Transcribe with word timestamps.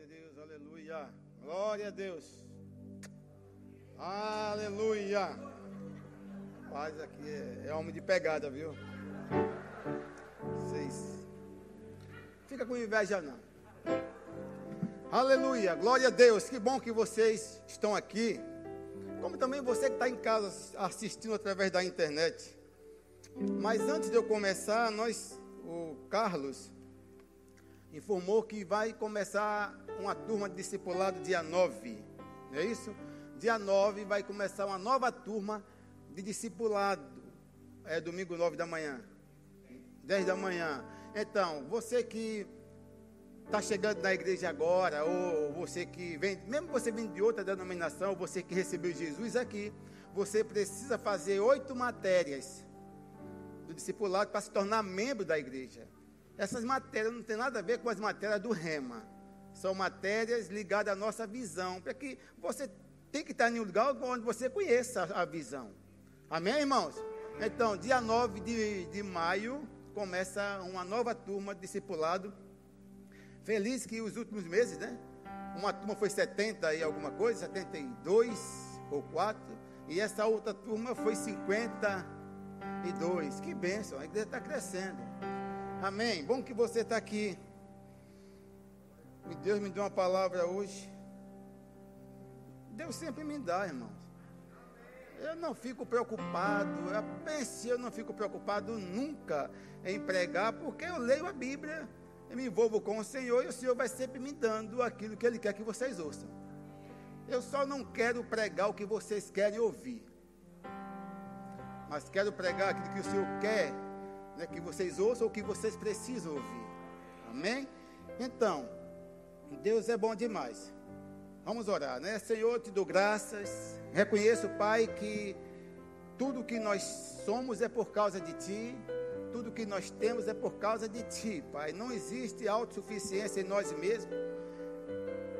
Glória 0.00 0.04
a 0.04 0.06
Deus, 0.06 0.38
aleluia. 0.38 1.08
Glória 1.42 1.86
a 1.88 1.90
Deus. 1.90 2.24
Aleluia. 3.98 5.28
Paz 6.70 6.98
aqui 7.00 7.28
é, 7.28 7.66
é 7.66 7.74
homem 7.74 7.92
de 7.92 8.00
pegada, 8.00 8.48
viu? 8.48 8.72
Vocês. 10.54 11.26
Fica 12.46 12.64
com 12.64 12.76
inveja 12.78 13.20
não. 13.20 13.38
Aleluia. 15.12 15.74
Glória 15.74 16.08
a 16.08 16.10
Deus. 16.10 16.48
Que 16.48 16.58
bom 16.58 16.80
que 16.80 16.92
vocês 16.92 17.60
estão 17.66 17.94
aqui. 17.94 18.40
Como 19.20 19.36
também 19.36 19.60
você 19.60 19.88
que 19.88 19.94
está 19.94 20.08
em 20.08 20.16
casa 20.16 20.78
assistindo 20.78 21.34
através 21.34 21.70
da 21.70 21.84
internet. 21.84 22.56
Mas 23.36 23.82
antes 23.82 24.08
de 24.08 24.16
eu 24.16 24.24
começar, 24.24 24.90
nós, 24.90 25.38
o 25.62 25.96
Carlos, 26.08 26.72
informou 27.92 28.42
que 28.42 28.64
vai 28.64 28.92
começar 28.92 29.74
uma 29.98 30.14
turma 30.14 30.48
de 30.48 30.56
discipulado 30.56 31.20
dia 31.22 31.42
9. 31.42 31.98
Não 32.50 32.58
é 32.58 32.64
isso? 32.64 32.94
Dia 33.38 33.58
9 33.58 34.04
vai 34.04 34.22
começar 34.22 34.66
uma 34.66 34.78
nova 34.78 35.10
turma 35.10 35.64
de 36.14 36.22
discipulado. 36.22 37.02
É 37.84 38.00
domingo 38.00 38.36
9 38.36 38.56
da 38.56 38.66
manhã. 38.66 39.02
10 40.04 40.26
da 40.26 40.36
manhã. 40.36 40.84
Então, 41.14 41.64
você 41.68 42.02
que 42.04 42.46
está 43.46 43.60
chegando 43.60 44.00
na 44.00 44.14
igreja 44.14 44.48
agora, 44.48 45.04
ou 45.04 45.52
você 45.52 45.84
que 45.84 46.16
vem, 46.16 46.40
mesmo 46.46 46.68
você 46.68 46.92
vem 46.92 47.10
de 47.10 47.20
outra 47.20 47.42
denominação, 47.42 48.14
você 48.14 48.42
que 48.42 48.54
recebeu 48.54 48.92
Jesus 48.92 49.34
aqui, 49.34 49.72
você 50.14 50.44
precisa 50.44 50.96
fazer 50.96 51.40
oito 51.40 51.74
matérias 51.74 52.64
do 53.66 53.74
discipulado 53.74 54.30
para 54.30 54.40
se 54.40 54.50
tornar 54.50 54.82
membro 54.82 55.24
da 55.24 55.36
igreja. 55.36 55.86
Essas 56.40 56.64
matérias 56.64 57.12
não 57.12 57.22
tem 57.22 57.36
nada 57.36 57.58
a 57.58 57.62
ver 57.62 57.80
com 57.80 57.90
as 57.90 58.00
matérias 58.00 58.40
do 58.40 58.50
rema. 58.50 59.04
São 59.52 59.74
matérias 59.74 60.48
ligadas 60.48 60.94
à 60.94 60.96
nossa 60.96 61.26
visão, 61.26 61.82
para 61.82 61.92
que 61.92 62.18
você 62.38 62.70
tem 63.12 63.22
que 63.22 63.32
estar 63.32 63.50
em 63.50 63.60
um 63.60 63.64
lugar 63.64 63.94
onde 64.02 64.24
você 64.24 64.48
conheça 64.48 65.02
a 65.14 65.26
visão. 65.26 65.70
Amém, 66.30 66.60
irmãos? 66.60 66.94
Então, 67.38 67.76
dia 67.76 68.00
9 68.00 68.40
de, 68.40 68.86
de 68.86 69.02
maio, 69.02 69.68
começa 69.92 70.62
uma 70.62 70.82
nova 70.82 71.14
turma 71.14 71.54
de 71.54 71.60
discipulado. 71.60 72.32
Feliz 73.44 73.84
que 73.84 74.00
os 74.00 74.16
últimos 74.16 74.44
meses, 74.44 74.78
né? 74.78 74.98
Uma 75.58 75.74
turma 75.74 75.94
foi 75.94 76.08
70 76.08 76.74
e 76.74 76.82
alguma 76.82 77.10
coisa, 77.10 77.40
72 77.40 78.80
ou 78.90 79.02
4, 79.02 79.38
e 79.88 80.00
essa 80.00 80.24
outra 80.24 80.54
turma 80.54 80.94
foi 80.94 81.14
52. 81.14 83.40
Que 83.40 83.54
bênção, 83.54 83.98
a 83.98 84.06
igreja 84.06 84.24
está 84.24 84.40
crescendo. 84.40 85.02
Amém. 85.82 86.22
Bom 86.22 86.42
que 86.42 86.52
você 86.52 86.80
está 86.80 86.98
aqui. 86.98 87.38
E 89.30 89.34
Deus 89.36 89.58
me 89.60 89.70
deu 89.70 89.82
uma 89.82 89.90
palavra 89.90 90.46
hoje. 90.46 90.92
Deus 92.72 92.94
sempre 92.94 93.24
me 93.24 93.38
dá, 93.38 93.66
irmãos. 93.66 94.10
Eu 95.20 95.36
não 95.36 95.54
fico 95.54 95.86
preocupado, 95.86 96.70
eu 96.90 97.02
pense, 97.24 97.68
eu 97.68 97.78
não 97.78 97.90
fico 97.90 98.12
preocupado 98.12 98.78
nunca 98.78 99.50
em 99.84 99.98
pregar, 99.98 100.52
porque 100.52 100.84
eu 100.84 100.98
leio 100.98 101.26
a 101.26 101.32
Bíblia, 101.32 101.88
eu 102.28 102.36
me 102.36 102.46
envolvo 102.46 102.80
com 102.80 102.98
o 102.98 103.04
Senhor 103.04 103.44
e 103.44 103.48
o 103.48 103.52
Senhor 103.52 103.74
vai 103.74 103.88
sempre 103.88 104.18
me 104.18 104.32
dando 104.32 104.82
aquilo 104.82 105.16
que 105.16 105.26
Ele 105.26 105.38
quer 105.38 105.52
que 105.54 105.62
vocês 105.62 105.98
ouçam. 105.98 106.28
Eu 107.28 107.40
só 107.40 107.66
não 107.66 107.84
quero 107.84 108.24
pregar 108.24 108.68
o 108.68 108.74
que 108.74 108.84
vocês 108.84 109.30
querem 109.30 109.58
ouvir, 109.58 110.02
mas 111.88 112.08
quero 112.08 112.32
pregar 112.32 112.70
aquilo 112.70 112.94
que 112.94 113.00
o 113.00 113.10
Senhor 113.10 113.26
quer 113.40 113.89
né, 114.40 114.46
que 114.46 114.58
vocês 114.58 114.98
ouçam 114.98 115.26
o 115.26 115.30
que 115.30 115.42
vocês 115.42 115.76
precisam 115.76 116.32
ouvir. 116.32 116.66
Amém? 117.28 117.68
Então, 118.18 118.66
Deus 119.62 119.88
é 119.90 119.96
bom 119.96 120.14
demais. 120.14 120.72
Vamos 121.44 121.68
orar, 121.68 122.00
né? 122.00 122.18
Senhor, 122.18 122.58
te 122.58 122.70
dou 122.70 122.86
graças. 122.86 123.78
Reconheço, 123.92 124.48
Pai, 124.50 124.86
que 124.86 125.36
tudo 126.16 126.42
que 126.42 126.58
nós 126.58 126.82
somos 127.26 127.60
é 127.60 127.68
por 127.68 127.92
causa 127.92 128.18
de 128.18 128.32
Ti. 128.32 128.74
Tudo 129.30 129.52
que 129.52 129.66
nós 129.66 129.90
temos 129.90 130.26
é 130.26 130.32
por 130.32 130.54
causa 130.54 130.88
de 130.88 131.02
Ti, 131.02 131.44
Pai. 131.52 131.72
Não 131.72 131.92
existe 131.92 132.48
autossuficiência 132.48 133.42
em 133.42 133.44
nós 133.44 133.70
mesmos. 133.72 134.14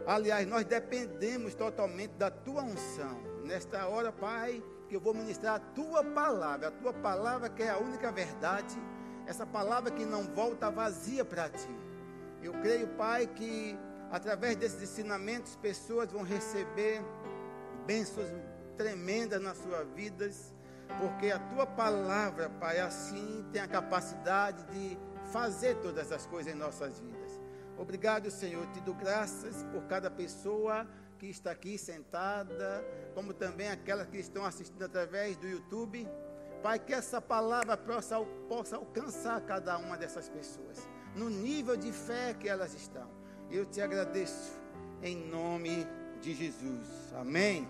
Aliás, 0.07 0.47
nós 0.47 0.65
dependemos 0.67 1.55
totalmente 1.55 2.13
da 2.13 2.31
Tua 2.31 2.63
unção. 2.63 3.19
Nesta 3.45 3.87
hora, 3.89 4.13
Pai, 4.13 4.63
que 4.91 4.97
eu 4.97 5.01
vou 5.01 5.15
ministrar 5.15 5.55
a 5.55 5.59
tua 5.61 6.03
palavra, 6.03 6.67
a 6.67 6.71
tua 6.73 6.93
palavra 6.93 7.49
que 7.49 7.63
é 7.63 7.71
a 7.71 7.79
única 7.79 8.11
verdade, 8.11 8.77
essa 9.25 9.47
palavra 9.47 9.93
que 9.93 10.05
não 10.05 10.25
volta 10.25 10.69
vazia 10.69 11.25
para 11.25 11.49
ti. 11.49 11.71
Eu 12.43 12.53
creio, 12.55 12.89
Pai, 12.97 13.29
que 13.29 13.79
através 14.11 14.57
desses 14.57 14.83
ensinamentos 14.83 15.55
pessoas 15.55 16.11
vão 16.11 16.25
receber 16.25 17.01
bênçãos 17.87 18.29
tremendas 18.77 19.41
nas 19.41 19.59
suas 19.59 19.87
vidas, 19.95 20.53
porque 20.99 21.31
a 21.31 21.39
tua 21.39 21.67
palavra, 21.67 22.51
Pai, 22.51 22.81
assim 22.81 23.47
tem 23.53 23.63
a 23.63 23.69
capacidade 23.69 24.65
de 24.73 24.99
fazer 25.31 25.77
todas 25.77 26.11
as 26.11 26.27
coisas 26.27 26.53
em 26.53 26.57
nossas 26.57 26.99
vidas. 26.99 27.41
Obrigado, 27.79 28.29
Senhor. 28.29 28.67
Te 28.73 28.81
dou 28.81 28.97
graças 28.97 29.63
por 29.73 29.85
cada 29.85 30.11
pessoa 30.11 30.85
que 31.21 31.27
está 31.27 31.51
aqui 31.51 31.77
sentada, 31.77 32.83
como 33.15 33.35
também 33.35 33.69
aquelas 33.69 34.09
que 34.09 34.17
estão 34.17 34.43
assistindo 34.43 34.83
através 34.83 35.37
do 35.37 35.47
YouTube. 35.47 36.09
Pai, 36.63 36.79
que 36.79 36.95
essa 36.95 37.21
palavra 37.21 37.77
possa, 37.77 38.19
possa 38.49 38.77
alcançar 38.77 39.39
cada 39.43 39.77
uma 39.77 39.99
dessas 39.99 40.31
pessoas, 40.31 40.89
no 41.15 41.29
nível 41.29 41.77
de 41.77 41.93
fé 41.93 42.33
que 42.33 42.49
elas 42.49 42.73
estão. 42.73 43.07
Eu 43.51 43.67
te 43.67 43.83
agradeço 43.83 44.59
em 45.03 45.15
nome 45.15 45.87
de 46.23 46.35
Jesus. 46.35 47.13
Amém. 47.15 47.69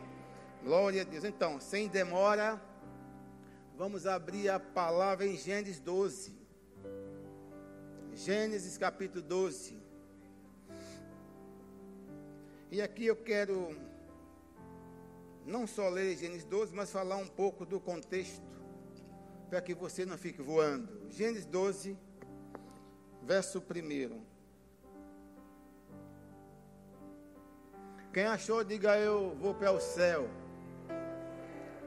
Glória 0.62 1.02
a 1.02 1.04
Deus. 1.04 1.24
Então, 1.24 1.58
sem 1.58 1.88
demora, 1.88 2.60
vamos 3.76 4.06
abrir 4.06 4.48
a 4.48 4.60
palavra 4.60 5.26
em 5.26 5.36
Gênesis 5.36 5.80
12. 5.80 6.38
Gênesis 8.14 8.78
capítulo 8.78 9.22
12. 9.22 9.79
E 12.72 12.80
aqui 12.80 13.06
eu 13.06 13.16
quero 13.16 13.76
não 15.44 15.66
só 15.66 15.88
ler 15.88 16.16
Gênesis 16.16 16.44
12, 16.44 16.72
mas 16.72 16.92
falar 16.92 17.16
um 17.16 17.26
pouco 17.26 17.66
do 17.66 17.80
contexto, 17.80 18.46
para 19.48 19.60
que 19.60 19.74
você 19.74 20.06
não 20.06 20.16
fique 20.16 20.40
voando. 20.40 21.10
Gênesis 21.10 21.44
12, 21.46 21.98
verso 23.24 23.58
1. 23.58 24.20
Quem 28.12 28.24
achou, 28.26 28.62
diga 28.62 28.96
eu 28.96 29.34
vou 29.40 29.52
para 29.52 29.72
o 29.72 29.80
céu. 29.80 30.28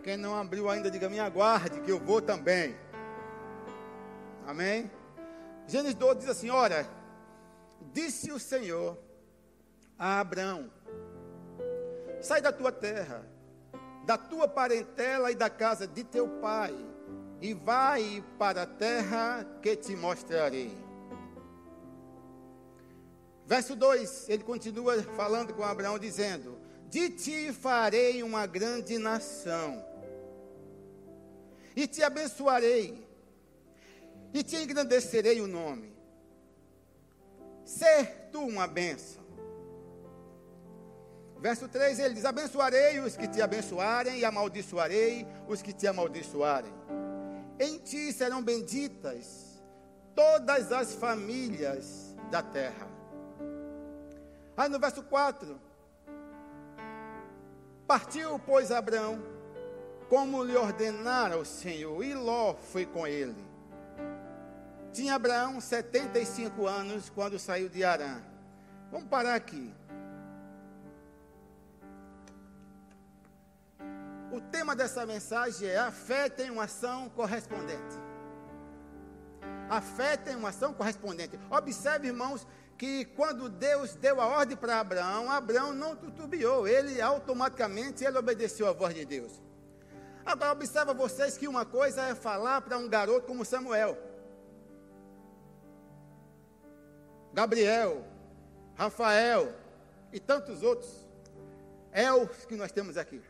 Quem 0.04 0.18
não 0.18 0.36
abriu 0.36 0.70
ainda, 0.70 0.92
diga 0.92 1.10
me 1.10 1.20
aguarde, 1.20 1.80
que 1.80 1.92
eu 1.92 2.00
vou 2.00 2.22
também. 2.22 2.76
Amém? 4.46 4.92
Gênesis 5.66 5.96
12 5.96 6.20
diz 6.20 6.30
assim: 6.30 6.50
Ora, 6.50 6.86
disse 7.94 8.34
o 8.34 8.40
Senhor 8.40 8.98
a 10.04 10.20
Abraão: 10.20 10.70
Sai 12.20 12.42
da 12.42 12.52
tua 12.52 12.74
terra, 12.74 13.26
da 14.06 14.18
tua 14.18 14.50
parentela 14.50 15.32
e 15.32 15.36
da 15.36 15.50
casa 15.50 15.88
de 15.88 16.04
teu 16.04 16.28
pai, 16.42 16.76
e 17.40 17.54
vai 17.54 18.22
para 18.38 18.64
a 18.64 18.68
terra 18.68 19.46
que 19.62 19.78
te 19.78 19.96
mostrarei. 19.96 20.76
Verso 23.46 23.78
2, 23.78 24.28
ele 24.28 24.44
continua 24.44 25.02
falando 25.04 25.54
com 25.54 25.64
Abraão, 25.64 25.98
dizendo: 25.98 26.58
De 26.90 27.10
ti 27.10 27.54
farei 27.54 28.24
uma 28.24 28.46
grande 28.46 28.98
nação, 28.98 29.82
e 31.74 31.88
te 31.88 32.04
abençoarei, 32.04 33.08
e 34.34 34.44
te 34.44 34.58
engrandecerei 34.58 35.40
o 35.40 35.48
nome. 35.48 35.94
Ser 37.64 38.28
tu 38.34 38.42
uma 38.42 38.68
bênção 38.68 39.23
Verso 41.44 41.68
3 41.68 42.00
ele 42.00 42.14
diz: 42.14 42.24
Abençoarei 42.24 43.02
os 43.02 43.18
que 43.18 43.28
te 43.28 43.42
abençoarem, 43.42 44.20
e 44.20 44.24
amaldiçoarei 44.24 45.28
os 45.46 45.62
que 45.62 45.74
te 45.74 45.86
amaldiçoarem. 45.86 46.74
Em 47.60 47.80
ti 47.80 48.14
serão 48.14 48.42
benditas 48.42 49.62
todas 50.16 50.72
as 50.72 50.96
famílias 50.96 52.16
da 52.32 52.42
terra. 52.42 52.88
Aí 54.56 54.70
no 54.70 54.80
verso 54.80 55.04
4: 55.04 55.60
Partiu, 57.86 58.40
pois, 58.40 58.72
Abraão, 58.72 59.22
como 60.08 60.46
lhe 60.46 60.56
ordenara 60.56 61.38
o 61.38 61.44
Senhor, 61.44 62.02
e 62.06 62.14
Ló 62.14 62.54
foi 62.54 62.86
com 62.86 63.06
ele. 63.06 63.36
Tinha 64.94 65.16
Abraão 65.16 65.60
75 65.60 66.66
anos 66.66 67.10
quando 67.10 67.38
saiu 67.38 67.68
de 67.68 67.84
Arã. 67.84 68.22
Vamos 68.90 69.10
parar 69.10 69.36
aqui. 69.36 69.83
Tema 74.54 74.76
dessa 74.76 75.04
mensagem 75.04 75.68
é: 75.68 75.80
a 75.80 75.92
fé 75.92 76.30
tem 76.30 76.52
uma 76.52 76.66
ação 76.66 77.10
correspondente. 77.10 77.96
A 79.68 79.82
fé 79.82 80.16
tem 80.16 80.36
uma 80.36 80.50
ação 80.50 80.72
correspondente. 80.74 81.40
Observe, 81.50 82.08
irmãos, 82.08 82.46
que 82.78 83.06
quando 83.18 83.50
Deus 83.50 83.96
deu 83.96 84.22
a 84.22 84.28
ordem 84.28 84.56
para 84.56 84.80
Abraão, 84.80 85.32
Abraão 85.32 85.74
não 85.74 85.96
tutubiou, 85.96 86.68
ele 86.68 87.02
automaticamente 87.02 88.06
ele 88.06 88.18
obedeceu 88.18 88.68
a 88.68 88.74
voz 88.74 88.94
de 88.94 89.04
Deus. 89.04 89.42
Agora 90.24 90.52
observa 90.52 90.94
vocês 90.94 91.36
que 91.38 91.48
uma 91.48 91.66
coisa 91.66 92.04
é 92.04 92.16
falar 92.16 92.62
para 92.62 92.78
um 92.78 92.88
garoto 92.88 93.26
como 93.26 93.44
Samuel. 93.44 93.98
Gabriel, 97.34 98.06
Rafael 98.76 99.52
e 100.12 100.20
tantos 100.20 100.62
outros. 100.62 100.92
É 101.92 102.12
os 102.12 102.46
que 102.46 102.56
nós 102.56 102.72
temos 102.72 102.98
aqui. 102.98 103.22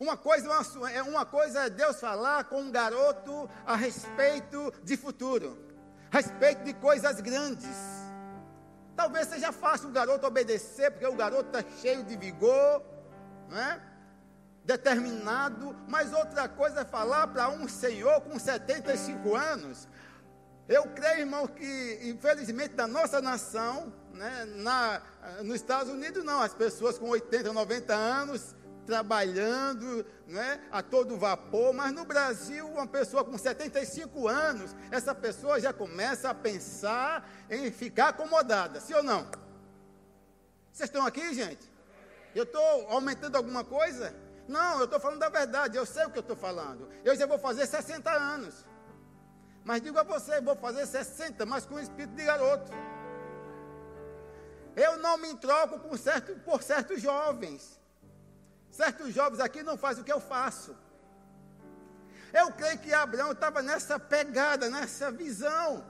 Uma 0.00 0.16
coisa, 0.16 0.48
é 0.92 1.02
uma 1.02 1.26
coisa 1.26 1.66
é 1.66 1.70
Deus 1.70 2.00
falar 2.00 2.44
com 2.44 2.62
um 2.62 2.70
garoto 2.70 3.48
a 3.66 3.76
respeito 3.76 4.72
de 4.82 4.96
futuro 4.96 5.70
a 6.10 6.16
respeito 6.16 6.64
de 6.64 6.74
coisas 6.74 7.20
grandes. 7.20 7.76
Talvez 8.96 9.28
seja 9.28 9.52
fácil 9.52 9.88
o 9.88 9.92
garoto 9.92 10.26
obedecer, 10.26 10.90
porque 10.90 11.06
o 11.06 11.14
garoto 11.14 11.56
está 11.56 11.64
cheio 11.80 12.02
de 12.02 12.16
vigor, 12.16 12.82
né? 13.48 13.80
determinado, 14.64 15.74
mas 15.88 16.12
outra 16.12 16.48
coisa 16.48 16.80
é 16.80 16.84
falar 16.84 17.26
para 17.28 17.48
um 17.48 17.66
senhor 17.66 18.20
com 18.20 18.38
75 18.38 19.34
anos. 19.34 19.88
Eu 20.68 20.84
creio, 20.88 21.20
irmão, 21.20 21.46
que 21.46 22.00
infelizmente 22.02 22.74
na 22.74 22.86
nossa 22.86 23.20
nação, 23.20 23.92
né, 24.12 24.44
na, 24.56 25.00
nos 25.42 25.56
Estados 25.56 25.90
Unidos 25.90 26.22
não, 26.22 26.42
as 26.42 26.54
pessoas 26.54 26.98
com 26.98 27.08
80, 27.08 27.52
90 27.52 27.94
anos 27.94 28.54
trabalhando 28.86 30.04
né, 30.26 30.60
a 30.70 30.82
todo 30.82 31.16
vapor, 31.16 31.72
mas 31.72 31.92
no 31.92 32.04
Brasil, 32.04 32.66
uma 32.68 32.86
pessoa 32.86 33.24
com 33.24 33.36
75 33.36 34.28
anos, 34.28 34.74
essa 34.90 35.14
pessoa 35.14 35.60
já 35.60 35.72
começa 35.72 36.30
a 36.30 36.34
pensar 36.34 37.28
em 37.48 37.70
ficar 37.70 38.08
acomodada, 38.08 38.80
sim 38.80 38.94
ou 38.94 39.02
não? 39.02 39.26
Vocês 40.72 40.88
estão 40.88 41.04
aqui, 41.04 41.34
gente? 41.34 41.70
Eu 42.34 42.44
estou 42.44 42.88
aumentando 42.88 43.36
alguma 43.36 43.64
coisa? 43.64 44.14
Não, 44.46 44.78
eu 44.78 44.84
estou 44.84 45.00
falando 45.00 45.20
da 45.20 45.28
verdade, 45.28 45.76
eu 45.76 45.86
sei 45.86 46.04
o 46.04 46.10
que 46.10 46.18
eu 46.18 46.22
estou 46.22 46.36
falando. 46.36 46.88
Eu 47.04 47.16
já 47.16 47.26
vou 47.26 47.38
fazer 47.38 47.66
60 47.66 48.10
anos. 48.10 48.66
Mas 49.64 49.82
digo 49.82 49.98
a 49.98 50.02
você, 50.02 50.40
vou 50.40 50.56
fazer 50.56 50.86
60, 50.86 51.44
mas 51.46 51.66
com 51.66 51.78
espírito 51.78 52.14
de 52.14 52.24
garoto. 52.24 52.70
Eu 54.74 54.96
não 54.98 55.18
me 55.18 55.34
troco 55.36 55.96
certo, 55.98 56.34
por 56.40 56.62
certos 56.62 57.00
jovens. 57.00 57.79
Certos 58.70 59.12
jovens 59.12 59.40
aqui 59.40 59.62
não 59.62 59.76
fazem 59.76 60.02
o 60.02 60.04
que 60.04 60.12
eu 60.12 60.20
faço. 60.20 60.76
Eu 62.32 62.52
creio 62.52 62.78
que 62.78 62.92
Abraão 62.92 63.32
estava 63.32 63.60
nessa 63.60 63.98
pegada, 63.98 64.70
nessa 64.70 65.10
visão. 65.10 65.84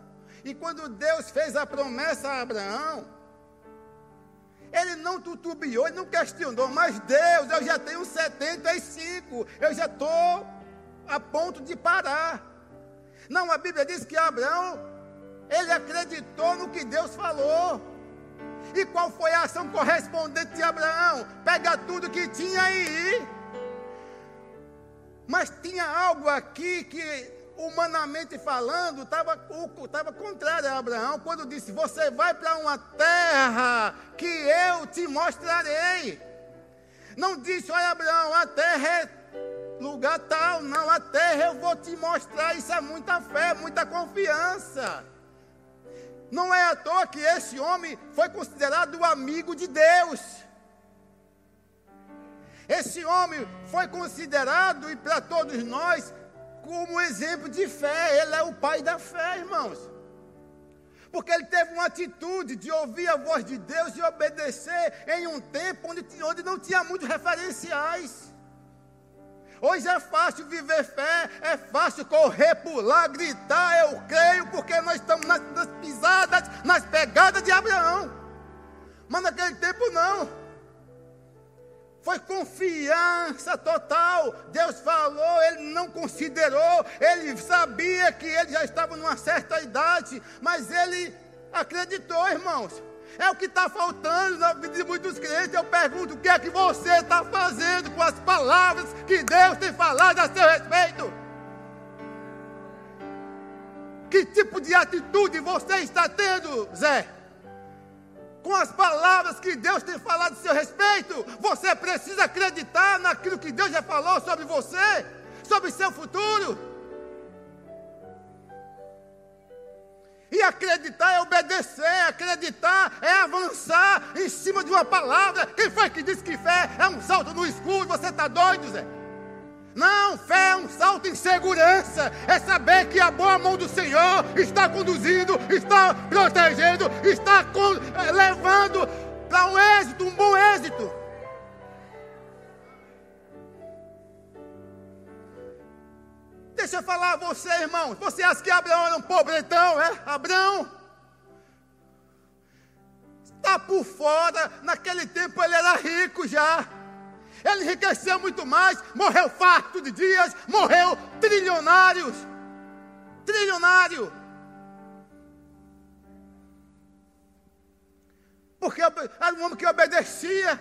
E 0.45 0.55
quando 0.55 0.89
Deus 0.89 1.31
fez 1.31 1.55
a 1.55 1.67
promessa 1.67 2.29
a 2.29 2.41
Abraão, 2.41 3.07
ele 4.73 4.97
não 4.97 5.21
tutubiou, 5.21 5.87
ele 5.87 5.97
não 5.97 6.07
questionou, 6.07 6.69
mas 6.69 6.99
Deus, 7.01 7.51
eu 7.51 7.63
já 7.65 7.79
tenho 7.79 8.05
75, 8.05 9.47
eu 9.61 9.75
já 9.75 9.87
estou 9.87 10.47
a 11.07 11.21
ponto 11.21 11.63
de 11.63 11.77
parar. 11.77 12.47
Não, 13.29 13.51
a 13.51 13.59
Bíblia 13.59 13.85
diz 13.85 14.05
que 14.05 14.17
Abraão, 14.17 14.79
ele 15.51 15.73
acreditou 15.73 16.55
no 16.57 16.71
que 16.71 16.85
Deus 16.85 17.15
falou. 17.15 17.90
E 18.75 18.85
qual 18.87 19.11
foi 19.11 19.33
a 19.33 19.43
ação 19.43 19.69
correspondente 19.69 20.55
de 20.55 20.63
Abraão? 20.63 21.27
Pega 21.45 21.77
tudo 21.77 22.11
que 22.11 22.29
tinha 22.29 22.71
e 22.71 22.89
ir. 22.89 23.29
Mas 25.27 25.53
tinha 25.63 25.85
algo 25.85 26.29
aqui 26.29 26.85
que, 26.85 27.33
humanamente 27.57 28.39
falando, 28.39 29.03
estava 29.03 30.13
contrário 30.13 30.69
a 30.69 30.79
Abraão, 30.79 31.21
quando 31.21 31.47
disse: 31.47 31.73
Você 31.73 32.11
vai 32.11 32.35
para 32.35 32.57
uma 32.59 32.79
terra 32.79 33.95
que 34.17 34.27
eu 34.27 34.87
te 34.87 35.07
mostrarei. 35.07 36.31
Não 37.17 37.37
disse, 37.37 37.71
olha, 37.71 37.91
Abraão, 37.91 38.35
a 38.35 38.47
terra 38.47 38.89
é 38.89 39.09
lugar 39.81 40.19
tal, 40.21 40.63
não, 40.63 40.89
a 40.89 41.01
terra 41.01 41.47
eu 41.47 41.55
vou 41.61 41.77
te 41.77 41.97
mostrar. 41.97 42.55
Isso 42.55 42.73
é 42.73 42.81
muita 42.81 43.21
fé, 43.21 43.55
muita 43.55 43.85
confiança. 43.85 45.05
Não 46.31 46.55
é 46.55 46.71
à 46.71 46.77
toa 46.77 47.07
que 47.07 47.21
esse 47.21 47.59
homem 47.59 47.99
foi 48.13 48.29
considerado 48.29 48.95
o 48.97 49.05
amigo 49.05 49.55
de 49.55 49.67
Deus. 49.67 50.21
Esse 52.69 53.05
homem 53.05 53.47
foi 53.67 53.89
considerado, 53.89 54.91
e 54.91 54.95
para 54.95 55.21
todos 55.21 55.65
nós, 55.65 56.15
como 56.63 57.01
exemplo 57.01 57.49
de 57.49 57.67
fé. 57.67 58.23
Ele 58.23 58.35
é 58.35 58.43
o 58.43 58.55
pai 58.55 58.83
da 58.83 58.99
fé, 58.99 59.39
irmãos. 59.39 59.79
Porque 61.11 61.33
ele 61.33 61.47
teve 61.47 61.73
uma 61.73 61.87
atitude 61.87 62.55
de 62.55 62.71
ouvir 62.71 63.09
a 63.09 63.17
voz 63.17 63.45
de 63.45 63.59
Deus 63.59 63.97
e 63.97 64.03
obedecer 64.03 65.05
em 65.09 65.27
um 65.27 65.41
tempo 65.41 65.91
onde, 65.91 66.05
onde 66.23 66.43
não 66.45 66.59
tinha 66.59 66.85
muitos 66.85 67.09
referenciais. 67.09 68.31
Hoje 69.61 69.87
é 69.89 70.01
fácil 70.01 70.47
viver 70.47 70.85
fé, 70.85 71.29
é 71.43 71.57
fácil 71.57 72.07
correr, 72.07 72.55
pular, 72.57 73.09
gritar, 73.09 73.81
eu 73.81 74.01
creio, 74.09 74.47
porque 74.47 74.81
nós 74.81 75.00
naquele 79.41 79.55
tempo 79.55 79.91
não. 79.91 80.29
Foi 82.03 82.19
confiança 82.19 83.59
total. 83.59 84.33
Deus 84.51 84.81
falou, 84.81 85.43
ele 85.45 85.73
não 85.73 85.91
considerou, 85.91 86.87
ele 87.01 87.37
sabia 87.37 88.11
que 88.13 88.27
ele 88.27 88.53
já 88.53 88.65
estava 88.65 88.97
numa 88.97 89.17
certa 89.17 89.61
idade, 89.61 90.23
mas 90.41 90.71
ele 90.71 91.15
acreditou, 91.53 92.29
irmãos. 92.29 92.83
É 93.19 93.29
o 93.29 93.35
que 93.35 93.47
está 93.47 93.69
faltando 93.69 94.39
na 94.39 94.53
vida 94.53 94.69
de 94.69 94.85
muitos 94.85 95.19
crentes. 95.19 95.53
Eu 95.53 95.65
pergunto: 95.65 96.15
o 96.15 96.17
que 96.17 96.29
é 96.29 96.39
que 96.39 96.49
você 96.49 96.91
está 96.99 97.25
fazendo 97.25 97.91
com 97.91 98.01
as 98.01 98.15
palavras 98.21 98.87
que 99.07 99.23
Deus 99.25 99.59
tem 99.59 99.73
falado 99.75 100.21
a 100.21 100.33
seu 100.33 100.49
respeito? 100.49 101.13
Que 104.09 104.25
tipo 104.25 104.61
de 104.61 104.75
atitude 104.75 105.41
você 105.41 105.79
está 105.79 106.09
tendo, 106.09 106.69
Zé? 106.75 107.20
Com 108.43 108.55
as 108.55 108.73
palavras 108.73 109.39
que 109.39 109.55
Deus 109.57 109.83
tem 109.83 109.99
falado 109.99 110.33
a 110.33 110.37
seu 110.37 110.55
respeito, 110.55 111.25
você 111.39 111.75
precisa 111.75 112.25
acreditar 112.25 112.99
naquilo 112.99 113.39
que 113.39 113.53
Deus 113.53 113.71
já 113.71 113.83
falou 113.83 114.21
sobre 114.21 114.45
você, 114.45 115.07
sobre 115.47 115.71
seu 115.71 115.93
futuro. 115.93 116.71
E 120.33 120.41
acreditar 120.43 121.13
é 121.15 121.21
obedecer, 121.21 122.07
acreditar 122.07 122.99
é 123.03 123.13
avançar 123.23 124.13
em 124.17 124.29
cima 124.29 124.63
de 124.63 124.71
uma 124.71 124.85
palavra. 124.85 125.47
Quem 125.47 125.71
foi 125.71 125.91
que 125.91 126.03
disse 126.03 126.23
que 126.23 126.39
fé 126.39 126.71
é 126.79 126.89
um 126.89 127.03
salto 127.03 127.35
no 127.35 127.45
escuro? 127.45 127.89
Você 127.89 128.07
está 128.07 128.29
doido, 128.29 128.71
Zé? 128.71 129.00
Não, 129.75 130.19
fé 130.19 130.51
é 130.51 130.57
um 130.57 130.69
salto 130.69 131.07
em 131.09 131.15
segurança, 131.15 132.13
é 132.27 132.39
saber 132.41 132.89
que 132.89 132.99
a 132.99 133.11
boa 133.11 133.39
mão 133.39 133.57
do 133.57 133.69
Senhor 133.69 134.25
está 134.37 134.69
conduzindo, 134.69 135.39
está 135.49 135.95
protegendo, 135.95 136.91
está 137.05 137.41
eh, 137.41 138.13
levando 138.13 138.89
para 139.29 139.47
um 139.47 139.59
êxito, 139.59 140.05
um 140.05 140.11
bom 140.11 140.37
êxito. 140.37 141.01
Deixa 146.57 146.77
eu 146.77 146.83
falar 146.83 147.13
a 147.13 147.17
você, 147.17 147.49
irmão. 147.63 147.97
Você 148.01 148.23
acha 148.23 148.43
que 148.43 148.51
Abraão 148.51 148.87
era 148.87 148.97
um 148.97 149.03
pobretão, 149.03 149.81
é? 149.81 149.93
Abraão 150.05 150.69
está 153.25 153.59
por 153.59 153.85
fora. 153.85 154.51
Naquele 154.63 155.07
tempo 155.07 155.43
ele 155.43 155.55
era 155.55 155.77
rico 155.77 156.29
já. 156.29 156.67
Ele 157.45 157.65
enriqueceu 157.65 158.19
muito 158.19 158.45
mais, 158.45 158.83
morreu 158.95 159.29
farto 159.29 159.81
de 159.81 159.91
dias, 159.91 160.35
morreu 160.49 160.97
trilionários. 161.21 162.15
Trilionário. 163.25 164.13
Porque 168.59 168.83
era 168.83 169.35
um 169.37 169.45
homem 169.45 169.57
que 169.57 169.67
obedecia 169.67 170.61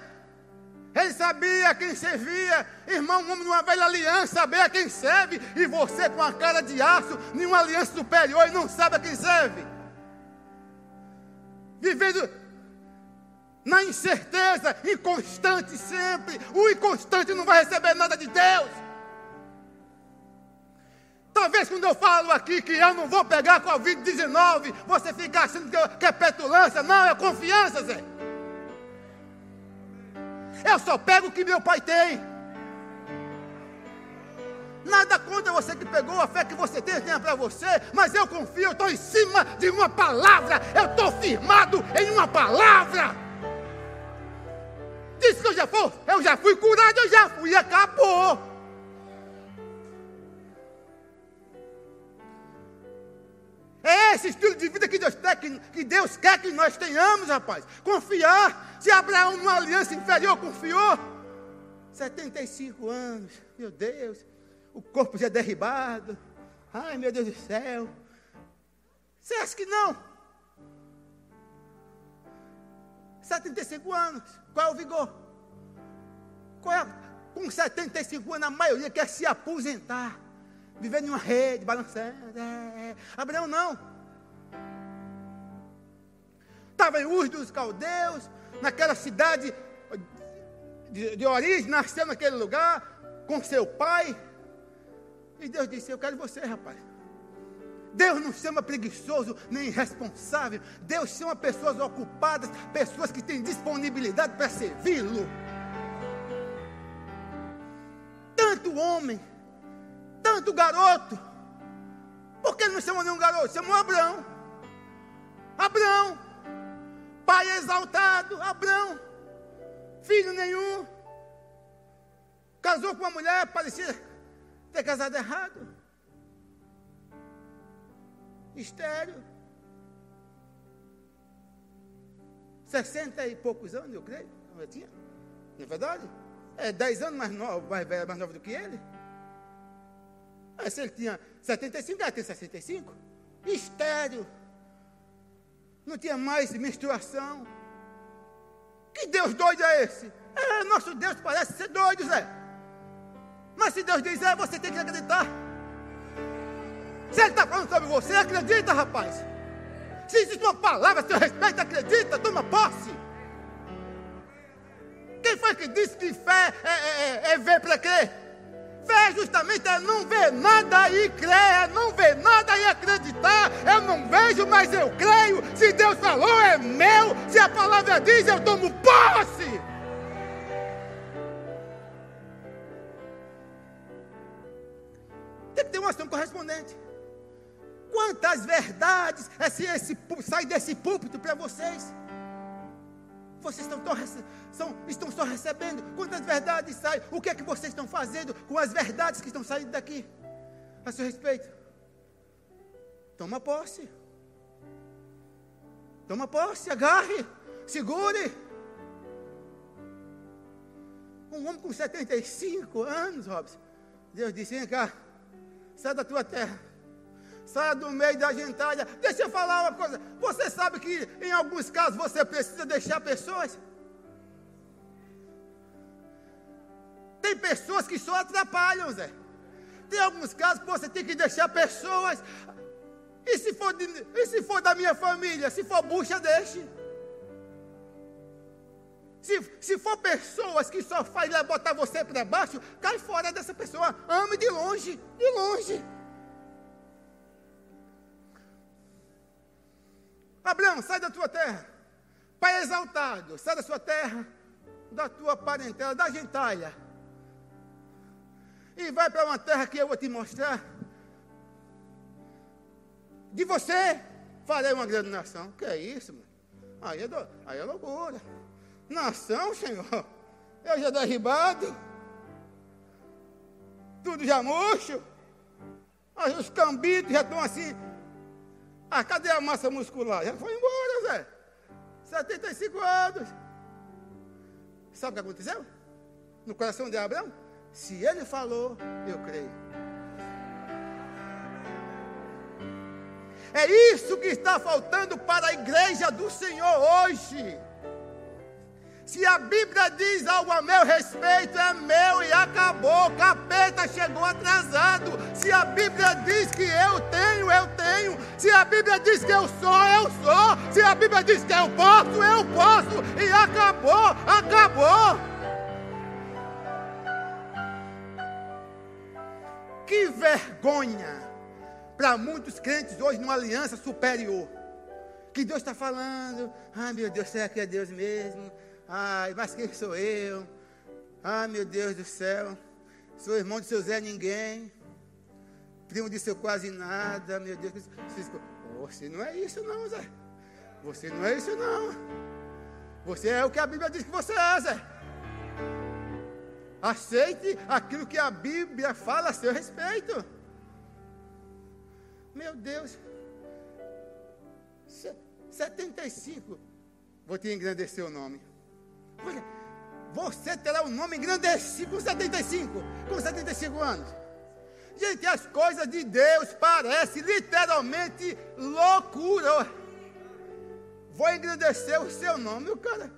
ele 0.93 1.13
sabia 1.13 1.75
quem 1.75 1.95
servia. 1.95 2.65
Irmão, 2.87 3.21
um 3.21 3.31
homem 3.31 3.43
de 3.43 3.49
uma 3.49 3.61
velha 3.61 3.85
aliança, 3.85 4.35
saber 4.35 4.61
a 4.61 4.69
quem 4.69 4.89
serve. 4.89 5.39
E 5.55 5.65
você 5.67 6.09
com 6.09 6.21
a 6.21 6.33
cara 6.33 6.61
de 6.61 6.81
aço, 6.81 7.17
nenhuma 7.33 7.59
aliança 7.59 7.93
superior 7.93 8.47
e 8.47 8.51
não 8.51 8.67
sabe 8.67 8.95
a 8.95 8.99
quem 8.99 9.15
serve. 9.15 9.65
Vivendo 11.79 12.29
na 13.69 13.83
incerteza, 13.83 14.75
inconstante 14.83 15.77
sempre. 15.77 16.39
O 16.53 16.69
inconstante 16.69 17.33
não 17.33 17.45
vai 17.45 17.63
receber 17.63 17.93
nada 17.93 18.17
de 18.17 18.27
Deus. 18.27 18.69
Talvez 21.33 21.69
quando 21.69 21.83
eu 21.85 21.95
falo 21.95 22.31
aqui 22.31 22.61
que 22.61 22.73
eu 22.73 22.93
não 22.95 23.07
vou 23.07 23.23
pegar 23.23 23.61
Covid-19, 23.61 24.73
você 24.87 25.13
fica 25.13 25.41
achando 25.41 25.69
que 25.97 26.05
é 26.05 26.11
petulância. 26.11 26.83
Não, 26.83 27.05
é 27.05 27.15
confiança, 27.15 27.83
Zé. 27.83 28.03
Eu 30.65 30.79
só 30.79 30.97
pego 30.97 31.27
o 31.27 31.31
que 31.31 31.45
meu 31.45 31.61
pai 31.61 31.79
tem. 31.79 32.19
Nada 34.83 35.19
contra 35.19 35.53
você 35.53 35.75
que 35.75 35.85
pegou 35.85 36.19
a 36.19 36.27
fé 36.27 36.43
que 36.43 36.55
você 36.55 36.81
tem, 36.81 36.99
tenha 37.01 37.19
para 37.19 37.35
você, 37.35 37.67
mas 37.93 38.13
eu 38.13 38.25
confio, 38.25 38.63
eu 38.63 38.71
estou 38.71 38.89
em 38.89 38.97
cima 38.97 39.45
de 39.59 39.69
uma 39.69 39.87
palavra, 39.87 40.59
eu 40.73 40.85
estou 40.85 41.11
firmado 41.21 41.85
em 41.99 42.09
uma 42.09 42.27
palavra. 42.27 43.28
Diz 45.19 45.41
que 45.41 45.47
eu 45.47 45.53
já 45.53 45.67
fui, 45.67 45.91
eu 46.07 46.21
já 46.21 46.37
fui 46.37 46.55
curado, 46.55 46.97
eu 46.99 47.09
já 47.09 47.29
fui 47.29 47.55
acabou. 47.55 48.49
É 53.83 54.15
esse 54.15 54.29
estilo 54.29 54.55
de 54.55 54.69
vida 54.69 54.87
que 54.87 54.99
Deus, 54.99 55.15
quer, 55.15 55.35
que 55.37 55.83
Deus 55.83 56.17
quer 56.17 56.41
que 56.41 56.51
nós 56.51 56.75
tenhamos, 56.77 57.27
rapaz. 57.27 57.65
Confiar. 57.83 58.77
Se 58.79 58.91
Abraão, 58.91 59.37
numa 59.37 59.55
aliança 59.55 59.93
inferior, 59.93 60.37
confiou. 60.37 60.97
75 61.93 62.89
anos, 62.89 63.31
meu 63.57 63.71
Deus 63.71 64.17
o 64.73 64.81
corpo 64.81 65.17
já 65.17 65.27
derribado. 65.27 66.17
Ai, 66.73 66.97
meu 66.97 67.11
Deus 67.11 67.27
do 67.27 67.35
céu. 67.35 67.89
Você 69.19 69.33
acha 69.35 69.55
que 69.55 69.65
não? 69.65 69.95
75 73.21 73.93
anos, 73.93 74.23
qual 74.59 74.67
é 74.67 74.71
o 74.71 74.75
vigor? 74.75 75.09
Qual 76.61 76.75
é? 76.75 76.85
Com 77.33 77.49
75 77.49 78.33
anos, 78.33 78.47
a 78.49 78.51
maioria 78.51 78.89
quer 78.89 79.07
se 79.07 79.25
aposentar, 79.25 80.19
viver 80.81 81.01
em 81.01 81.07
uma 81.07 81.17
rede, 81.17 81.63
balançando. 81.63 82.37
É, 82.37 82.89
é. 82.89 82.95
Abraão 83.15 83.47
não. 83.47 83.79
Estava 86.71 86.99
em 86.99 87.05
Ur 87.05 87.29
dos 87.29 87.49
Caldeus, 87.51 88.29
naquela 88.61 88.95
cidade 88.95 89.53
de, 90.91 91.15
de 91.15 91.25
origem, 91.25 91.69
nasceu 91.69 92.05
naquele 92.05 92.35
lugar, 92.35 93.25
com 93.27 93.41
seu 93.41 93.65
pai. 93.65 94.13
E 95.39 95.47
Deus 95.47 95.69
disse: 95.69 95.89
Eu 95.89 95.97
quero 95.97 96.17
você, 96.17 96.41
rapaz. 96.41 96.88
Deus 97.93 98.21
não 98.21 98.31
chama 98.31 98.61
preguiçoso 98.61 99.35
nem 99.49 99.67
irresponsável. 99.67 100.61
Deus 100.81 101.09
chama 101.11 101.35
pessoas 101.35 101.79
ocupadas, 101.79 102.49
pessoas 102.71 103.11
que 103.11 103.21
têm 103.21 103.41
disponibilidade 103.41 104.35
para 104.35 104.49
servi-lo. 104.49 105.27
Tanto 108.35 108.75
homem, 108.75 109.19
tanto 110.21 110.53
garoto. 110.53 111.19
Por 112.41 112.55
que 112.55 112.63
ele 112.63 112.73
não 112.73 112.81
chamou 112.81 113.03
nenhum 113.03 113.17
garoto? 113.17 113.53
Chamou 113.53 113.75
Abraão. 113.75 114.25
Abraão, 115.57 116.17
pai 117.25 117.57
exaltado, 117.57 118.41
Abraão, 118.41 118.97
filho 120.01 120.31
nenhum. 120.31 120.87
Casou 122.61 122.95
com 122.95 123.03
uma 123.03 123.09
mulher, 123.09 123.45
parecia 123.47 123.93
ter 124.71 124.83
casado 124.83 125.15
errado. 125.17 125.78
Estéreo. 128.55 129.23
Sessenta 132.65 133.25
e 133.27 133.35
poucos 133.35 133.73
anos, 133.73 133.93
eu 133.93 134.01
creio. 134.01 134.29
Eu 134.57 134.67
tinha. 134.67 134.87
Não 135.57 135.63
é 135.63 135.67
verdade? 135.67 136.09
É 136.57 136.71
dez 136.71 137.01
anos 137.01 137.17
mais 137.17 137.31
novo, 137.31 137.67
mais 137.69 137.87
velho, 137.87 138.07
mais 138.07 138.19
novo 138.19 138.33
do 138.33 138.39
que 138.39 138.51
ele. 138.51 138.79
Mas 140.57 140.73
se 140.73 140.81
ele 140.81 140.89
tinha 140.89 141.19
75, 141.41 142.01
ela 142.01 142.11
tem 142.11 142.23
65. 142.23 142.93
Estéreo. 143.45 144.27
Não 145.85 145.97
tinha 145.97 146.17
mais 146.17 146.51
menstruação. 146.51 147.47
Que 148.93 149.07
Deus 149.07 149.33
doido 149.33 149.63
é 149.63 149.83
esse? 149.83 150.11
É, 150.35 150.63
nosso 150.65 150.93
Deus 150.93 151.15
parece 151.21 151.53
ser 151.53 151.69
doido, 151.69 152.05
Zé. 152.05 152.27
Mas 153.55 153.73
se 153.73 153.83
Deus 153.83 154.03
diz, 154.03 154.21
é, 154.21 154.35
você 154.35 154.59
tem 154.59 154.71
que 154.71 154.79
acreditar. 154.79 155.25
Se 157.11 157.21
Ele 157.21 157.29
está 157.29 157.47
falando 157.47 157.69
sobre 157.69 157.89
você, 157.89 158.15
acredita, 158.15 158.73
rapaz. 158.73 159.23
Se 160.07 160.17
existe 160.17 160.43
uma 160.43 160.53
palavra 160.53 161.01
a 161.03 161.07
seu 161.07 161.17
respeito, 161.17 161.61
acredita, 161.61 162.17
toma 162.19 162.43
posse. 162.43 162.91
Quem 165.21 165.37
foi 165.37 165.55
que 165.55 165.67
disse 165.67 165.95
que 165.97 166.13
fé 166.13 166.53
é, 166.63 166.69
é, 166.69 167.31
é, 167.31 167.33
é 167.33 167.37
ver 167.37 167.59
para 167.59 167.77
crer? 167.77 168.11
Fé 168.85 169.11
justamente 169.13 169.67
é 169.67 169.79
não 169.79 170.05
ver 170.07 170.31
nada 170.31 170.89
e 170.89 171.09
crer, 171.09 171.29
é 171.29 171.67
não 171.67 171.91
ver 171.91 172.15
nada 172.15 172.57
e 172.57 172.65
acreditar. 172.65 173.51
Eu 173.71 173.81
não 173.81 174.07
vejo, 174.07 174.47
mas 174.47 174.73
eu 174.73 174.89
creio. 174.97 175.43
Se 175.55 175.71
Deus 175.73 175.97
falou, 175.99 176.41
é 176.41 176.57
meu. 176.57 177.15
Se 177.27 177.37
a 177.37 177.49
palavra 177.49 177.99
diz, 177.99 178.27
eu 178.27 178.39
tomo 178.39 178.71
posse. 178.73 179.61
Tem 185.53 185.65
que 185.65 185.71
ter 185.71 185.79
uma 185.79 185.89
ação 185.89 186.07
correspondente. 186.07 186.75
Quantas 187.99 188.45
verdades 188.45 189.29
esse, 189.41 189.65
esse, 189.65 189.97
sai 190.21 190.45
desse 190.45 190.73
púlpito 190.73 191.19
para 191.19 191.35
vocês? 191.35 191.93
Vocês 193.41 193.67
estão, 193.67 193.81
tão, 193.81 193.93
são, 194.53 194.75
estão 194.87 195.11
só 195.11 195.23
recebendo. 195.23 195.83
Quantas 195.97 196.21
verdades 196.21 196.77
saem? 196.77 197.01
O 197.11 197.19
que 197.19 197.29
é 197.29 197.35
que 197.35 197.43
vocês 197.43 197.71
estão 197.73 197.85
fazendo 197.85 198.33
com 198.47 198.57
as 198.57 198.71
verdades 198.71 199.19
que 199.19 199.27
estão 199.27 199.43
saindo 199.43 199.71
daqui? 199.71 200.05
A 200.85 200.93
seu 200.93 201.03
respeito. 201.03 201.49
Toma 203.17 203.37
posse. 203.41 203.89
Toma 206.07 206.25
posse, 206.25 206.71
agarre, 206.71 207.25
segure. 207.67 208.31
Um 211.33 211.45
homem 211.47 211.61
com 211.61 211.73
75 211.73 212.81
anos, 212.83 213.27
Robson. 213.27 213.59
Deus 214.13 214.33
disse: 214.33 214.57
vem 214.57 214.65
cá. 214.65 214.93
Sai 215.75 215.93
da 215.93 216.05
tua 216.05 216.23
terra. 216.23 216.68
Saia 217.53 217.73
do 217.73 217.89
meio 217.89 218.17
da 218.23 218.31
gentalha. 218.31 218.85
Deixa 219.01 219.23
eu 219.23 219.29
falar 219.29 219.61
uma 219.63 219.73
coisa. 219.73 219.99
Você 220.19 220.49
sabe 220.49 220.79
que 220.79 220.95
em 221.27 221.31
alguns 221.31 221.69
casos 221.77 221.95
você 221.95 222.23
precisa 222.23 222.65
deixar 222.65 222.99
pessoas? 223.01 223.57
Tem 227.21 227.35
pessoas 227.35 227.87
que 227.87 227.97
só 227.97 228.15
atrapalham, 228.15 228.91
Zé. 228.91 229.09
Tem 229.89 229.99
alguns 229.99 230.33
casos 230.33 230.59
que 230.59 230.69
você 230.69 230.87
tem 230.87 231.03
que 231.03 231.15
deixar 231.15 231.49
pessoas. 231.49 232.21
E 233.25 233.37
se 233.37 233.53
for, 233.53 233.73
de, 233.73 233.85
e 234.13 234.25
se 234.27 234.43
for 234.43 234.61
da 234.61 234.75
minha 234.75 234.93
família? 234.93 235.49
Se 235.49 235.63
for 235.63 235.81
bucha, 235.81 236.19
deixe. 236.19 236.63
Se, 239.21 239.35
se 239.59 239.77
for 239.79 239.97
pessoas 239.97 240.69
que 240.69 240.81
só 240.83 241.03
faz 241.03 241.29
botar 241.43 241.73
você 241.73 242.05
para 242.05 242.23
baixo, 242.23 242.61
cai 242.79 242.99
fora 242.99 243.31
dessa 243.31 243.53
pessoa. 243.53 243.95
Ame 244.07 244.37
de 244.37 244.49
longe, 244.49 244.99
de 245.17 245.31
longe. 245.31 245.83
Abraão, 250.51 250.81
sai 250.81 250.99
da 250.99 251.09
tua 251.09 251.27
terra. 251.27 251.65
Pai 252.39 252.61
exaltado, 252.61 253.37
sai 253.37 253.55
da 253.55 253.61
sua 253.61 253.79
terra, 253.79 254.25
da 254.91 255.09
tua 255.09 255.35
parentela, 255.35 255.93
da 255.93 256.09
gentalha. 256.09 256.73
E 258.77 258.91
vai 258.91 259.09
para 259.09 259.25
uma 259.25 259.37
terra 259.37 259.67
que 259.67 259.77
eu 259.77 259.87
vou 259.87 259.97
te 259.97 260.07
mostrar. 260.07 260.63
De 263.33 263.43
você 263.43 264.01
farei 264.45 264.73
uma 264.73 264.85
grande 264.85 265.09
nação. 265.09 265.51
Que 265.51 265.65
é 265.65 265.77
isso, 265.77 266.13
mano? 266.13 266.25
Aí 266.81 267.03
é, 267.03 267.07
do, 267.07 267.27
aí 267.45 267.59
é 267.59 267.63
loucura. 267.63 268.21
Nação, 268.87 269.53
Senhor, 269.53 270.05
eu 270.63 270.79
já 270.79 270.89
derribado, 270.89 271.75
tudo 274.03 274.25
já 274.25 274.41
murcho, 274.41 275.01
os 276.39 276.49
cambitos 276.49 277.11
já 277.11 277.21
estão 277.21 277.39
assim. 277.39 277.75
Ah, 278.91 279.03
cadê 279.03 279.29
a 279.29 279.39
massa 279.39 279.69
muscular? 279.69 280.23
Já 280.25 280.33
foi 280.33 280.53
embora, 280.53 281.01
Zé. 281.03 281.27
75 282.05 282.79
anos. 282.79 283.27
Sabe 284.93 285.11
o 285.11 285.13
que 285.13 285.19
aconteceu? 285.19 285.65
No 286.45 286.55
coração 286.55 286.89
de 286.89 286.97
Abraão? 286.97 287.31
Se 287.71 288.03
ele 288.03 288.25
falou, 288.25 288.75
eu 289.07 289.19
creio. 289.19 289.51
É 293.53 293.65
isso 293.93 294.17
que 294.17 294.27
está 294.27 294.59
faltando 294.59 295.17
para 295.17 295.47
a 295.47 295.53
igreja 295.53 296.11
do 296.11 296.29
Senhor 296.29 296.77
hoje. 296.77 297.59
Se 299.09 299.25
a 299.25 299.39
Bíblia 299.39 299.89
diz 299.89 300.27
algo 300.27 300.51
a 300.51 300.61
meu 300.61 300.85
respeito, 300.85 301.57
é 301.57 301.73
meu 301.73 302.21
e 302.21 302.31
acabou. 302.31 303.09
Capeta 303.17 303.87
chegou 303.87 304.23
atrasado. 304.23 305.17
Se 305.33 305.51
a 305.51 305.65
Bíblia 305.65 306.13
diz 306.23 306.51
que 306.51 306.61
eu 306.61 306.99
tenho, 307.09 307.51
eu 307.51 307.67
tenho. 307.75 308.19
Se 308.37 308.51
a 308.51 308.63
Bíblia 308.63 308.99
diz 308.99 309.23
que 309.23 309.31
eu 309.31 309.47
sou, 309.59 309.83
eu 309.97 310.03
sou. 310.23 310.71
Se 310.71 310.81
a 310.81 310.93
Bíblia 310.93 311.23
diz 311.23 311.43
que 311.43 311.51
eu 311.51 311.67
posso, 311.71 312.23
eu 312.23 312.45
posso. 312.53 313.03
E 313.19 313.31
acabou, 313.31 314.09
acabou. 314.27 315.19
Que 319.87 320.05
vergonha 320.09 321.27
para 321.97 322.15
muitos 322.15 322.59
crentes 322.59 323.01
hoje 323.01 323.17
numa 323.17 323.33
aliança 323.33 323.75
superior. 323.75 324.47
Que 325.33 325.43
Deus 325.43 325.57
está 325.57 325.73
falando. 325.73 326.53
Ai 326.75 326.93
meu 326.93 327.09
Deus, 327.09 327.27
será 327.27 327.49
que 327.49 327.59
é 327.59 327.65
Deus 327.65 327.89
mesmo? 327.89 328.51
Ai, 328.91 329.35
mas 329.35 329.53
quem 329.53 329.71
sou 329.71 329.95
eu? 329.95 330.47
Ai, 331.23 331.47
meu 331.47 331.63
Deus 331.63 331.95
do 331.95 332.03
céu. 332.03 332.57
Sou 333.19 333.37
irmão 333.37 333.61
de 333.61 333.67
seu 333.67 333.79
Zé 333.81 334.01
Ninguém. 334.01 334.71
Primo 335.87 336.09
de 336.09 336.17
seu 336.17 336.35
quase 336.35 336.71
nada. 336.71 337.39
Meu 337.39 337.55
Deus. 337.55 337.87
Você 338.79 339.07
não 339.07 339.21
é 339.23 339.37
isso 339.37 339.61
não, 339.61 339.87
Zé. 339.87 340.09
Você 340.83 341.09
não 341.09 341.23
é 341.23 341.35
isso 341.35 341.55
não. 341.55 341.91
Você 343.05 343.29
é 343.29 343.45
o 343.45 343.51
que 343.51 343.59
a 343.59 343.67
Bíblia 343.67 343.91
diz 343.91 344.03
que 344.03 344.09
você 344.09 344.33
é, 344.33 344.61
Zé. 344.61 344.81
Aceite 346.81 347.59
aquilo 347.67 348.07
que 348.07 348.17
a 348.17 348.31
Bíblia 348.31 348.95
fala 348.95 349.29
a 349.29 349.33
seu 349.33 349.53
respeito. 349.53 350.25
Meu 352.33 352.55
Deus. 352.55 352.97
75. 355.51 356.59
Vou 357.27 357.37
te 357.37 357.53
engrandecer 357.53 358.03
o 358.03 358.09
nome. 358.09 358.48
Você 360.13 360.57
terá 360.57 360.83
um 360.83 360.89
nome 360.89 361.17
engrandecido 361.17 361.91
com 361.91 361.99
75. 361.99 362.83
Com 363.07 363.19
75 363.19 363.79
anos. 363.79 364.07
Gente, 364.97 365.25
as 365.25 365.45
coisas 365.47 365.87
de 365.87 366.03
Deus 366.03 366.53
parecem 366.53 367.21
literalmente 367.21 368.37
loucura. 368.57 369.65
Vou 371.11 371.29
engrandecer 371.29 372.01
o 372.01 372.09
seu 372.09 372.37
nome. 372.37 372.69
O 372.69 372.77
cara 372.77 373.11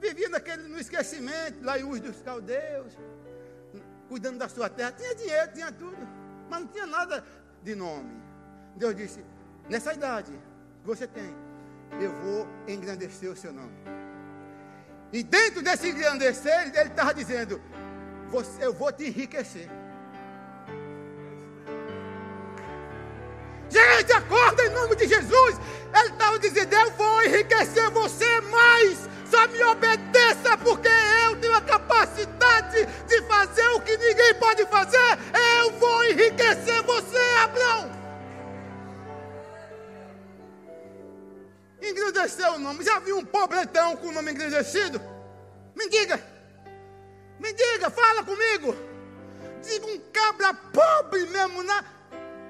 vivia 0.00 0.28
naquele, 0.28 0.64
no 0.64 0.78
esquecimento, 0.78 1.62
lá 1.62 1.78
em 1.78 1.84
Ur 1.84 2.00
dos 2.00 2.20
Caldeus, 2.22 2.96
cuidando 4.08 4.38
da 4.38 4.48
sua 4.48 4.68
terra. 4.68 4.92
Tinha 4.92 5.14
dinheiro, 5.14 5.52
tinha 5.52 5.70
tudo, 5.70 5.98
mas 6.48 6.60
não 6.60 6.68
tinha 6.68 6.86
nada 6.86 7.24
de 7.62 7.74
nome. 7.74 8.10
Deus 8.76 8.96
disse: 8.96 9.24
nessa 9.68 9.92
idade 9.94 10.32
que 10.32 10.86
você 10.86 11.06
tem, 11.06 11.32
eu 12.00 12.12
vou 12.12 12.46
engrandecer 12.66 13.30
o 13.30 13.36
seu 13.36 13.52
nome. 13.52 13.99
E 15.12 15.22
dentro 15.22 15.62
desse 15.62 15.88
engrandecer, 15.88 16.72
ele 16.74 16.88
estava 16.88 17.12
dizendo: 17.12 17.60
eu 18.60 18.72
vou 18.72 18.92
te 18.92 19.08
enriquecer. 19.08 19.68
Gente, 23.68 24.12
acorda 24.12 24.66
em 24.66 24.70
nome 24.70 24.96
de 24.96 25.08
Jesus. 25.08 25.56
Ele 25.94 26.08
estava 26.10 26.38
dizendo: 26.38 26.72
Eu 26.72 26.90
vou 26.92 27.22
enriquecer 27.22 27.90
você 27.90 28.40
mais. 28.42 29.08
Só 29.28 29.46
me 29.46 29.62
obedeça, 29.62 30.56
porque 30.58 30.88
eu 31.24 31.36
tenho 31.36 31.54
a 31.54 31.60
capacidade 31.60 32.84
de 33.06 33.22
fazer 33.22 33.68
o 33.68 33.80
que 33.80 33.96
ninguém 33.96 34.34
pode 34.34 34.66
fazer. 34.66 35.18
Eu 35.60 35.70
vou 35.78 36.04
enriquecer 36.04 36.82
você, 36.82 37.18
Abraão. 37.40 37.99
Engrandeceu 41.90 42.54
o 42.54 42.58
nome. 42.58 42.84
Já 42.84 42.98
viu 42.98 43.18
um 43.18 43.24
pobretão 43.24 43.96
com 43.96 44.08
o 44.08 44.12
nome 44.12 44.32
engrandecido? 44.32 45.00
Me 45.74 45.88
diga. 45.88 46.20
Me 47.38 47.52
diga, 47.52 47.90
fala 47.90 48.22
comigo. 48.24 48.74
Diga 49.62 49.86
um 49.86 49.98
cabra 50.12 50.54
pobre 50.54 51.26
mesmo, 51.26 51.62
na, 51.62 51.84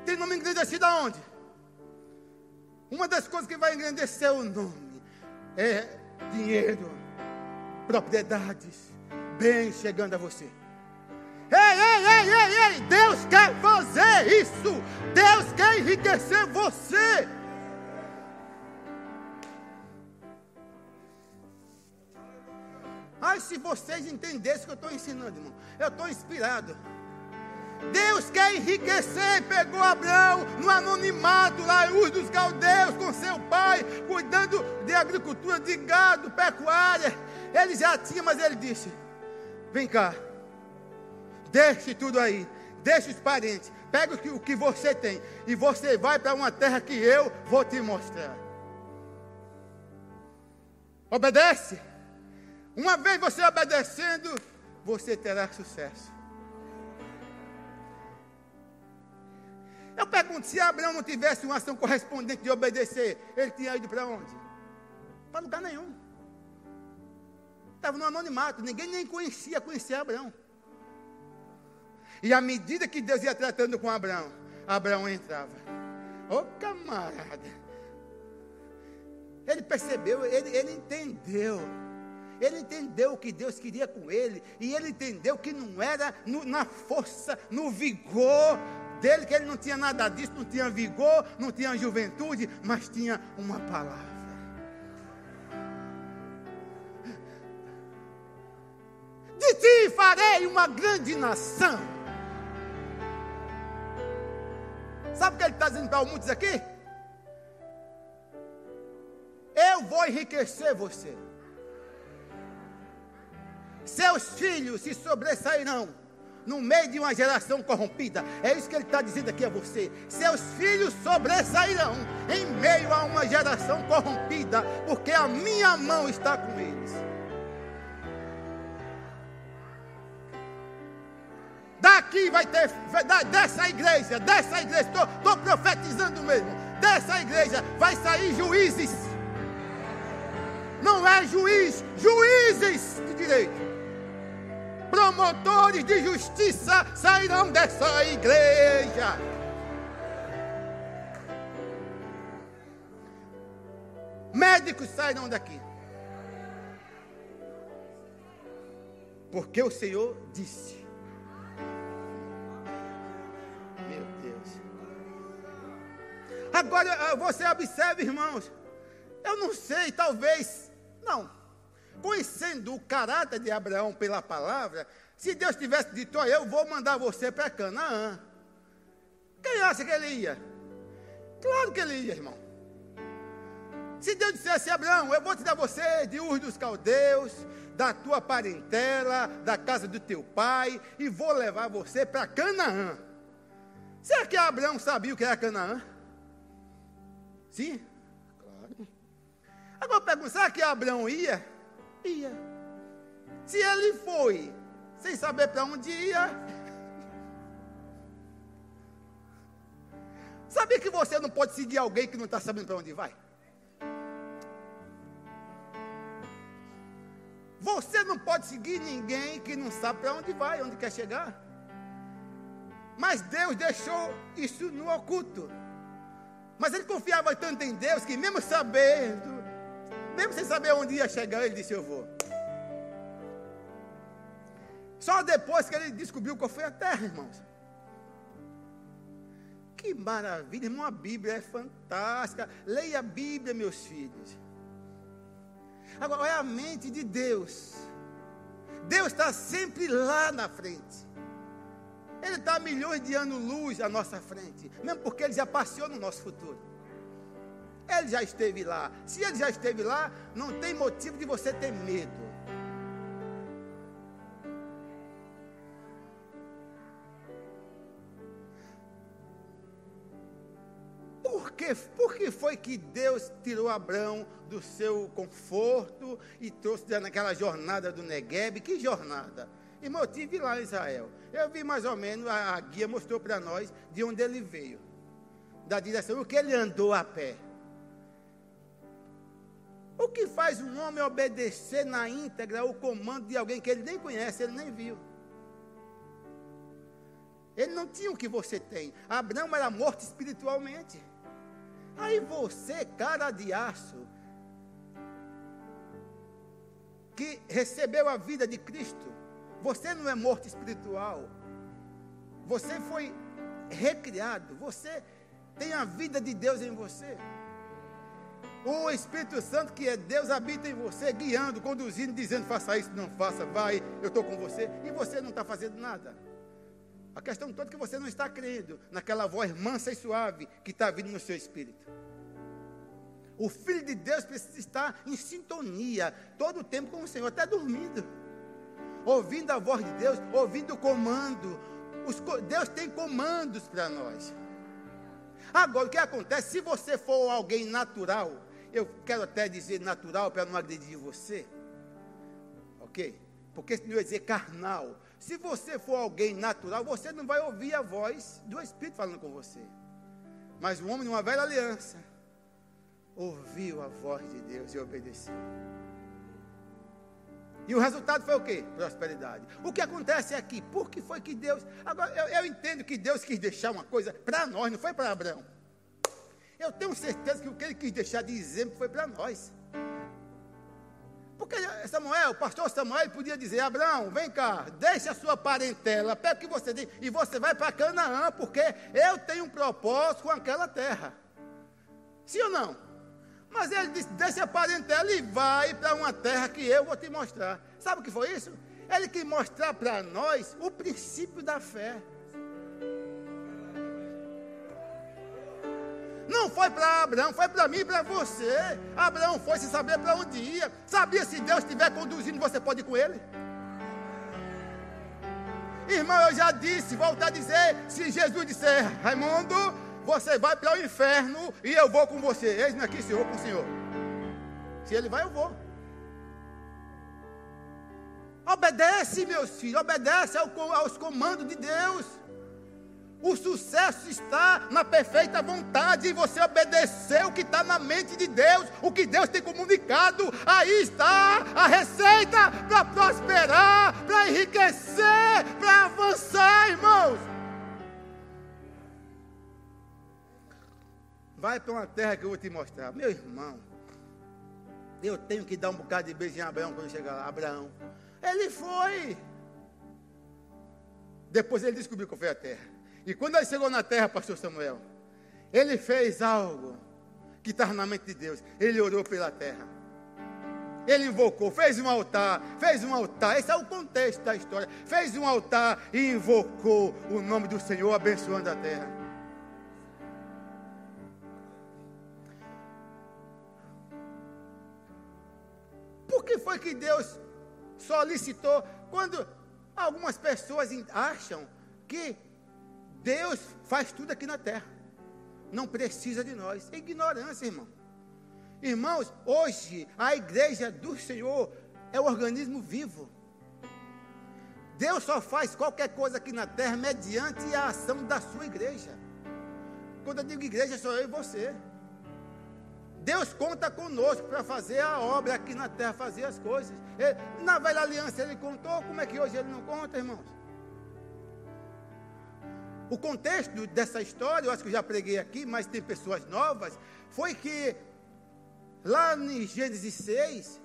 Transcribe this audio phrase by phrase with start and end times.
[0.04, 1.20] tem nome engrandecido aonde?
[2.90, 5.02] Uma das coisas que vai engrandecer o nome
[5.56, 5.87] é
[6.32, 6.90] dinheiro,
[7.87, 8.92] propriedades,
[9.38, 10.49] bens chegando a você.
[11.52, 14.80] Ei, ei, ei, ei, ei, Deus quer fazer isso.
[15.14, 17.28] Deus quer enriquecer você.
[23.21, 25.53] Ai, se vocês entendessem o que eu estou ensinando, irmão.
[25.79, 26.77] Eu estou inspirado.
[27.93, 33.83] Deus quer enriquecer, pegou Abraão no anonimato lá em Ur dos Caldeus com seu pai,
[34.07, 37.17] cuidando de agricultura, de gado, pecuária.
[37.55, 38.93] Ele já tinha, mas ele disse:
[39.73, 40.15] Vem cá,
[41.50, 42.47] deixe tudo aí,
[42.83, 46.52] deixe os parentes, pega o que, o que você tem e você vai para uma
[46.52, 48.37] terra que eu vou te mostrar.
[51.11, 51.90] Obedece.
[52.76, 54.35] Uma vez você obedecendo,
[54.85, 56.13] você terá sucesso.
[59.97, 64.06] Eu pergunto, se Abraão não tivesse uma ação correspondente de obedecer, ele tinha ido para
[64.06, 64.35] onde?
[65.30, 65.95] Para lugar nenhum.
[67.76, 70.33] Estava no anonimato, ninguém nem conhecia, conhecia Abraão.
[72.23, 74.30] E à medida que Deus ia tratando com Abraão,
[74.67, 75.52] Abraão entrava.
[76.30, 77.61] Ô oh, camarada.
[79.47, 81.59] Ele percebeu, ele, ele entendeu.
[82.41, 84.43] Ele entendeu o que Deus queria com ele.
[84.59, 88.59] E ele entendeu que não era no, na força, no vigor
[89.00, 93.21] dele, que ele não tinha nada disso, não tinha vigor, não tinha juventude, mas tinha
[93.37, 94.21] uma palavra.
[99.39, 101.79] De ti farei uma grande nação.
[105.15, 106.63] Sabe o que ele está dizendo para muitos aqui?
[109.55, 111.15] Eu vou enriquecer você.
[113.91, 115.89] Seus filhos se sobressairão
[116.47, 118.25] no meio de uma geração corrompida.
[118.41, 119.91] É isso que ele está dizendo aqui a você.
[120.09, 121.95] Seus filhos sobressairão
[122.33, 126.93] em meio a uma geração corrompida, porque a minha mão está com eles.
[131.81, 132.71] Daqui vai ter,
[133.29, 136.49] dessa igreja, dessa igreja, estou profetizando mesmo,
[136.81, 138.93] dessa igreja vai sair juízes.
[140.81, 143.79] Não é juiz, juízes de direito
[145.10, 149.18] promotores de justiça sairão dessa igreja.
[154.32, 155.60] Médicos sairão daqui.
[159.32, 160.86] Porque o Senhor disse.
[163.88, 164.49] Meu Deus.
[166.52, 168.50] Agora você observe, irmãos.
[169.25, 170.70] Eu não sei, talvez.
[171.02, 171.40] Não
[172.00, 174.86] conhecendo o caráter de Abraão pela palavra,
[175.17, 178.19] se Deus tivesse dito, olha, eu vou mandar você para Canaã,
[179.43, 180.39] quem acha que ele ia?
[181.41, 182.39] Claro que ele ia, irmão.
[184.00, 187.32] Se Deus dissesse, Abraão, eu vou te dar você de Ur dos Caldeus,
[187.76, 192.99] da tua parentela, da casa do teu pai, e vou levar você para Canaã.
[194.02, 195.82] Será que Abraão sabia o que era Canaã?
[197.50, 197.84] Sim?
[198.39, 198.89] Claro.
[199.80, 201.47] Agora pergunta, será que Abraão ia?
[202.04, 202.32] ia.
[203.45, 204.52] Se ele foi,
[204.99, 206.30] sem saber para onde ia.
[210.49, 213.15] Sabia que você não pode seguir alguém que não está sabendo para onde vai?
[217.60, 221.39] Você não pode seguir ninguém que não sabe para onde vai, onde quer chegar.
[222.97, 225.50] Mas Deus deixou isso no oculto.
[226.58, 229.40] Mas ele confiava tanto em Deus que, mesmo sabendo,
[230.21, 232.06] mesmo sem saber onde ia chegar, ele disse: Eu vou.
[234.99, 237.43] Só depois que ele descobriu qual foi a terra, irmãos.
[239.78, 242.49] Que maravilha, irmão, a Bíblia é fantástica.
[242.67, 244.39] Leia a Bíblia, meus filhos.
[245.99, 247.75] Agora, é a mente de Deus.
[248.89, 250.99] Deus está sempre lá na frente.
[252.23, 256.21] Ele está milhões de anos-luz à nossa frente, mesmo porque ele já passou no nosso
[256.23, 256.70] futuro.
[257.99, 258.91] Ele já esteve lá.
[259.05, 262.31] Se ele já esteve lá, não tem motivo de você ter medo.
[271.23, 277.35] Por, que, por que foi que Deus tirou Abraão do seu conforto e trouxe naquela
[277.35, 278.61] jornada do Negueb?
[278.61, 279.49] Que jornada?
[279.83, 281.11] Irmão, eu estive lá em Israel.
[281.33, 284.79] Eu vi mais ou menos, a, a guia mostrou para nós de onde ele veio.
[285.67, 287.37] Da direção, o que ele andou a pé.
[290.02, 293.99] O que faz um homem obedecer na íntegra o comando de alguém que ele nem
[293.99, 294.97] conhece, ele nem viu?
[297.54, 298.95] Ele não tinha o que você tem.
[299.06, 300.99] Abraão era morto espiritualmente.
[301.99, 304.06] Aí você, cara de aço,
[307.15, 309.13] que recebeu a vida de Cristo,
[309.60, 311.28] você não é morto espiritual.
[312.47, 313.15] Você foi
[313.69, 314.56] recriado.
[314.56, 315.02] Você
[315.58, 317.19] tem a vida de Deus em você.
[318.64, 323.08] O Espírito Santo, que é Deus, habita em você, guiando, conduzindo, dizendo: faça isso, não
[323.16, 324.70] faça, vai, eu estou com você.
[324.84, 326.14] E você não está fazendo nada.
[327.14, 330.70] A questão toda é que você não está crendo naquela voz mansa e suave que
[330.70, 331.90] está vindo no seu espírito.
[333.36, 337.46] O Filho de Deus precisa estar em sintonia todo o tempo com o Senhor, até
[337.46, 338.06] dormindo
[339.04, 341.58] ouvindo a voz de Deus, ouvindo o comando.
[342.06, 344.34] Os, Deus tem comandos para nós.
[345.52, 346.50] Agora, o que acontece?
[346.50, 348.32] Se você for alguém natural,
[348.73, 351.47] eu quero até dizer natural para não agredir você,
[352.80, 353.19] ok?
[353.54, 354.97] Porque senão eu ia dizer carnal.
[355.19, 359.30] Se você for alguém natural, você não vai ouvir a voz do Espírito falando com
[359.30, 359.61] você.
[360.61, 361.99] Mas o homem, numa velha aliança,
[363.17, 365.35] ouviu a voz de Deus e obedeceu.
[367.67, 368.65] E o resultado foi o quê?
[368.76, 369.45] Prosperidade.
[369.63, 370.61] O que acontece aqui?
[370.61, 371.65] Por que foi que Deus.
[371.85, 375.11] Agora, eu, eu entendo que Deus quis deixar uma coisa para nós, não foi para
[375.11, 375.45] Abraão.
[376.60, 379.50] Eu tenho certeza que o que ele quis deixar de exemplo foi para nós.
[381.38, 381.56] Porque
[381.88, 386.38] Samuel, o pastor Samuel, podia dizer: Abraão, vem cá, deixe a sua parentela, pega o
[386.38, 388.60] que você tem, e você vai para Canaã, porque
[388.92, 391.14] eu tenho um propósito com aquela terra.
[392.26, 392.76] Sim ou não?
[393.49, 397.08] Mas ele disse: deixa a parentela e vai para uma terra que eu vou te
[397.08, 397.58] mostrar.
[397.78, 398.52] Sabe o que foi isso?
[398.90, 402.02] Ele quis mostrar para nós o princípio da fé.
[406.50, 408.78] Foi para Abraão, foi para mim e para você.
[408.97, 410.71] Abraão foi sem saber para onde ia.
[410.86, 413.21] Sabia se Deus estiver conduzindo, você pode ir com ele?
[415.89, 419.56] Irmão, eu já disse, volto a dizer: se Jesus disser, Raimundo,
[420.04, 422.47] você vai para o inferno e eu vou com você.
[422.47, 423.65] Eis-me aqui, Senhor, com o Senhor.
[424.84, 425.50] Se ele vai, eu vou.
[428.47, 432.06] Obedece, meus filhos, obedece aos comandos de Deus.
[433.23, 438.26] O sucesso está na perfeita vontade e você obedecer o que está na mente de
[438.26, 440.25] Deus, o que Deus tem comunicado.
[440.47, 447.19] Aí está a receita para prosperar, para enriquecer, para avançar, irmãos.
[451.37, 452.91] Vai para uma terra que eu vou te mostrar.
[452.93, 453.61] Meu irmão,
[455.02, 457.26] eu tenho que dar um bocado de beijo em Abraão quando chegar lá.
[457.26, 457.71] Abraão.
[458.23, 459.17] Ele foi.
[461.30, 462.79] Depois ele descobriu qual foi a terra.
[463.06, 464.78] E quando ele chegou na terra, pastor Samuel,
[465.52, 466.76] ele fez algo
[467.43, 468.43] que estava na mente de Deus.
[468.58, 469.67] Ele orou pela terra.
[470.86, 473.39] Ele invocou, fez um altar, fez um altar.
[473.39, 474.69] Esse é o contexto da história.
[474.86, 478.89] Fez um altar e invocou o nome do Senhor, abençoando a terra.
[486.08, 487.19] Por que foi que Deus
[487.78, 488.65] solicitou?
[488.91, 489.26] Quando
[489.76, 491.47] algumas pessoas acham
[491.86, 492.17] que
[493.02, 494.67] Deus faz tudo aqui na terra,
[495.52, 496.69] não precisa de nós.
[496.73, 497.69] É ignorância, irmão.
[498.63, 501.50] Irmãos, hoje a igreja do Senhor
[501.93, 503.08] é o organismo vivo.
[504.76, 508.97] Deus só faz qualquer coisa aqui na terra mediante a ação da sua igreja.
[510.04, 511.54] Quando eu digo igreja, sou eu e você.
[513.02, 516.75] Deus conta conosco para fazer a obra aqui na terra, fazer as coisas.
[516.99, 520.25] Ele, na velha aliança ele contou, como é que hoje ele não conta, irmãos?
[522.91, 526.76] O contexto dessa história, eu acho que eu já preguei aqui, mas tem pessoas novas,
[527.11, 527.76] foi que
[528.85, 530.61] lá em Gênesis 6,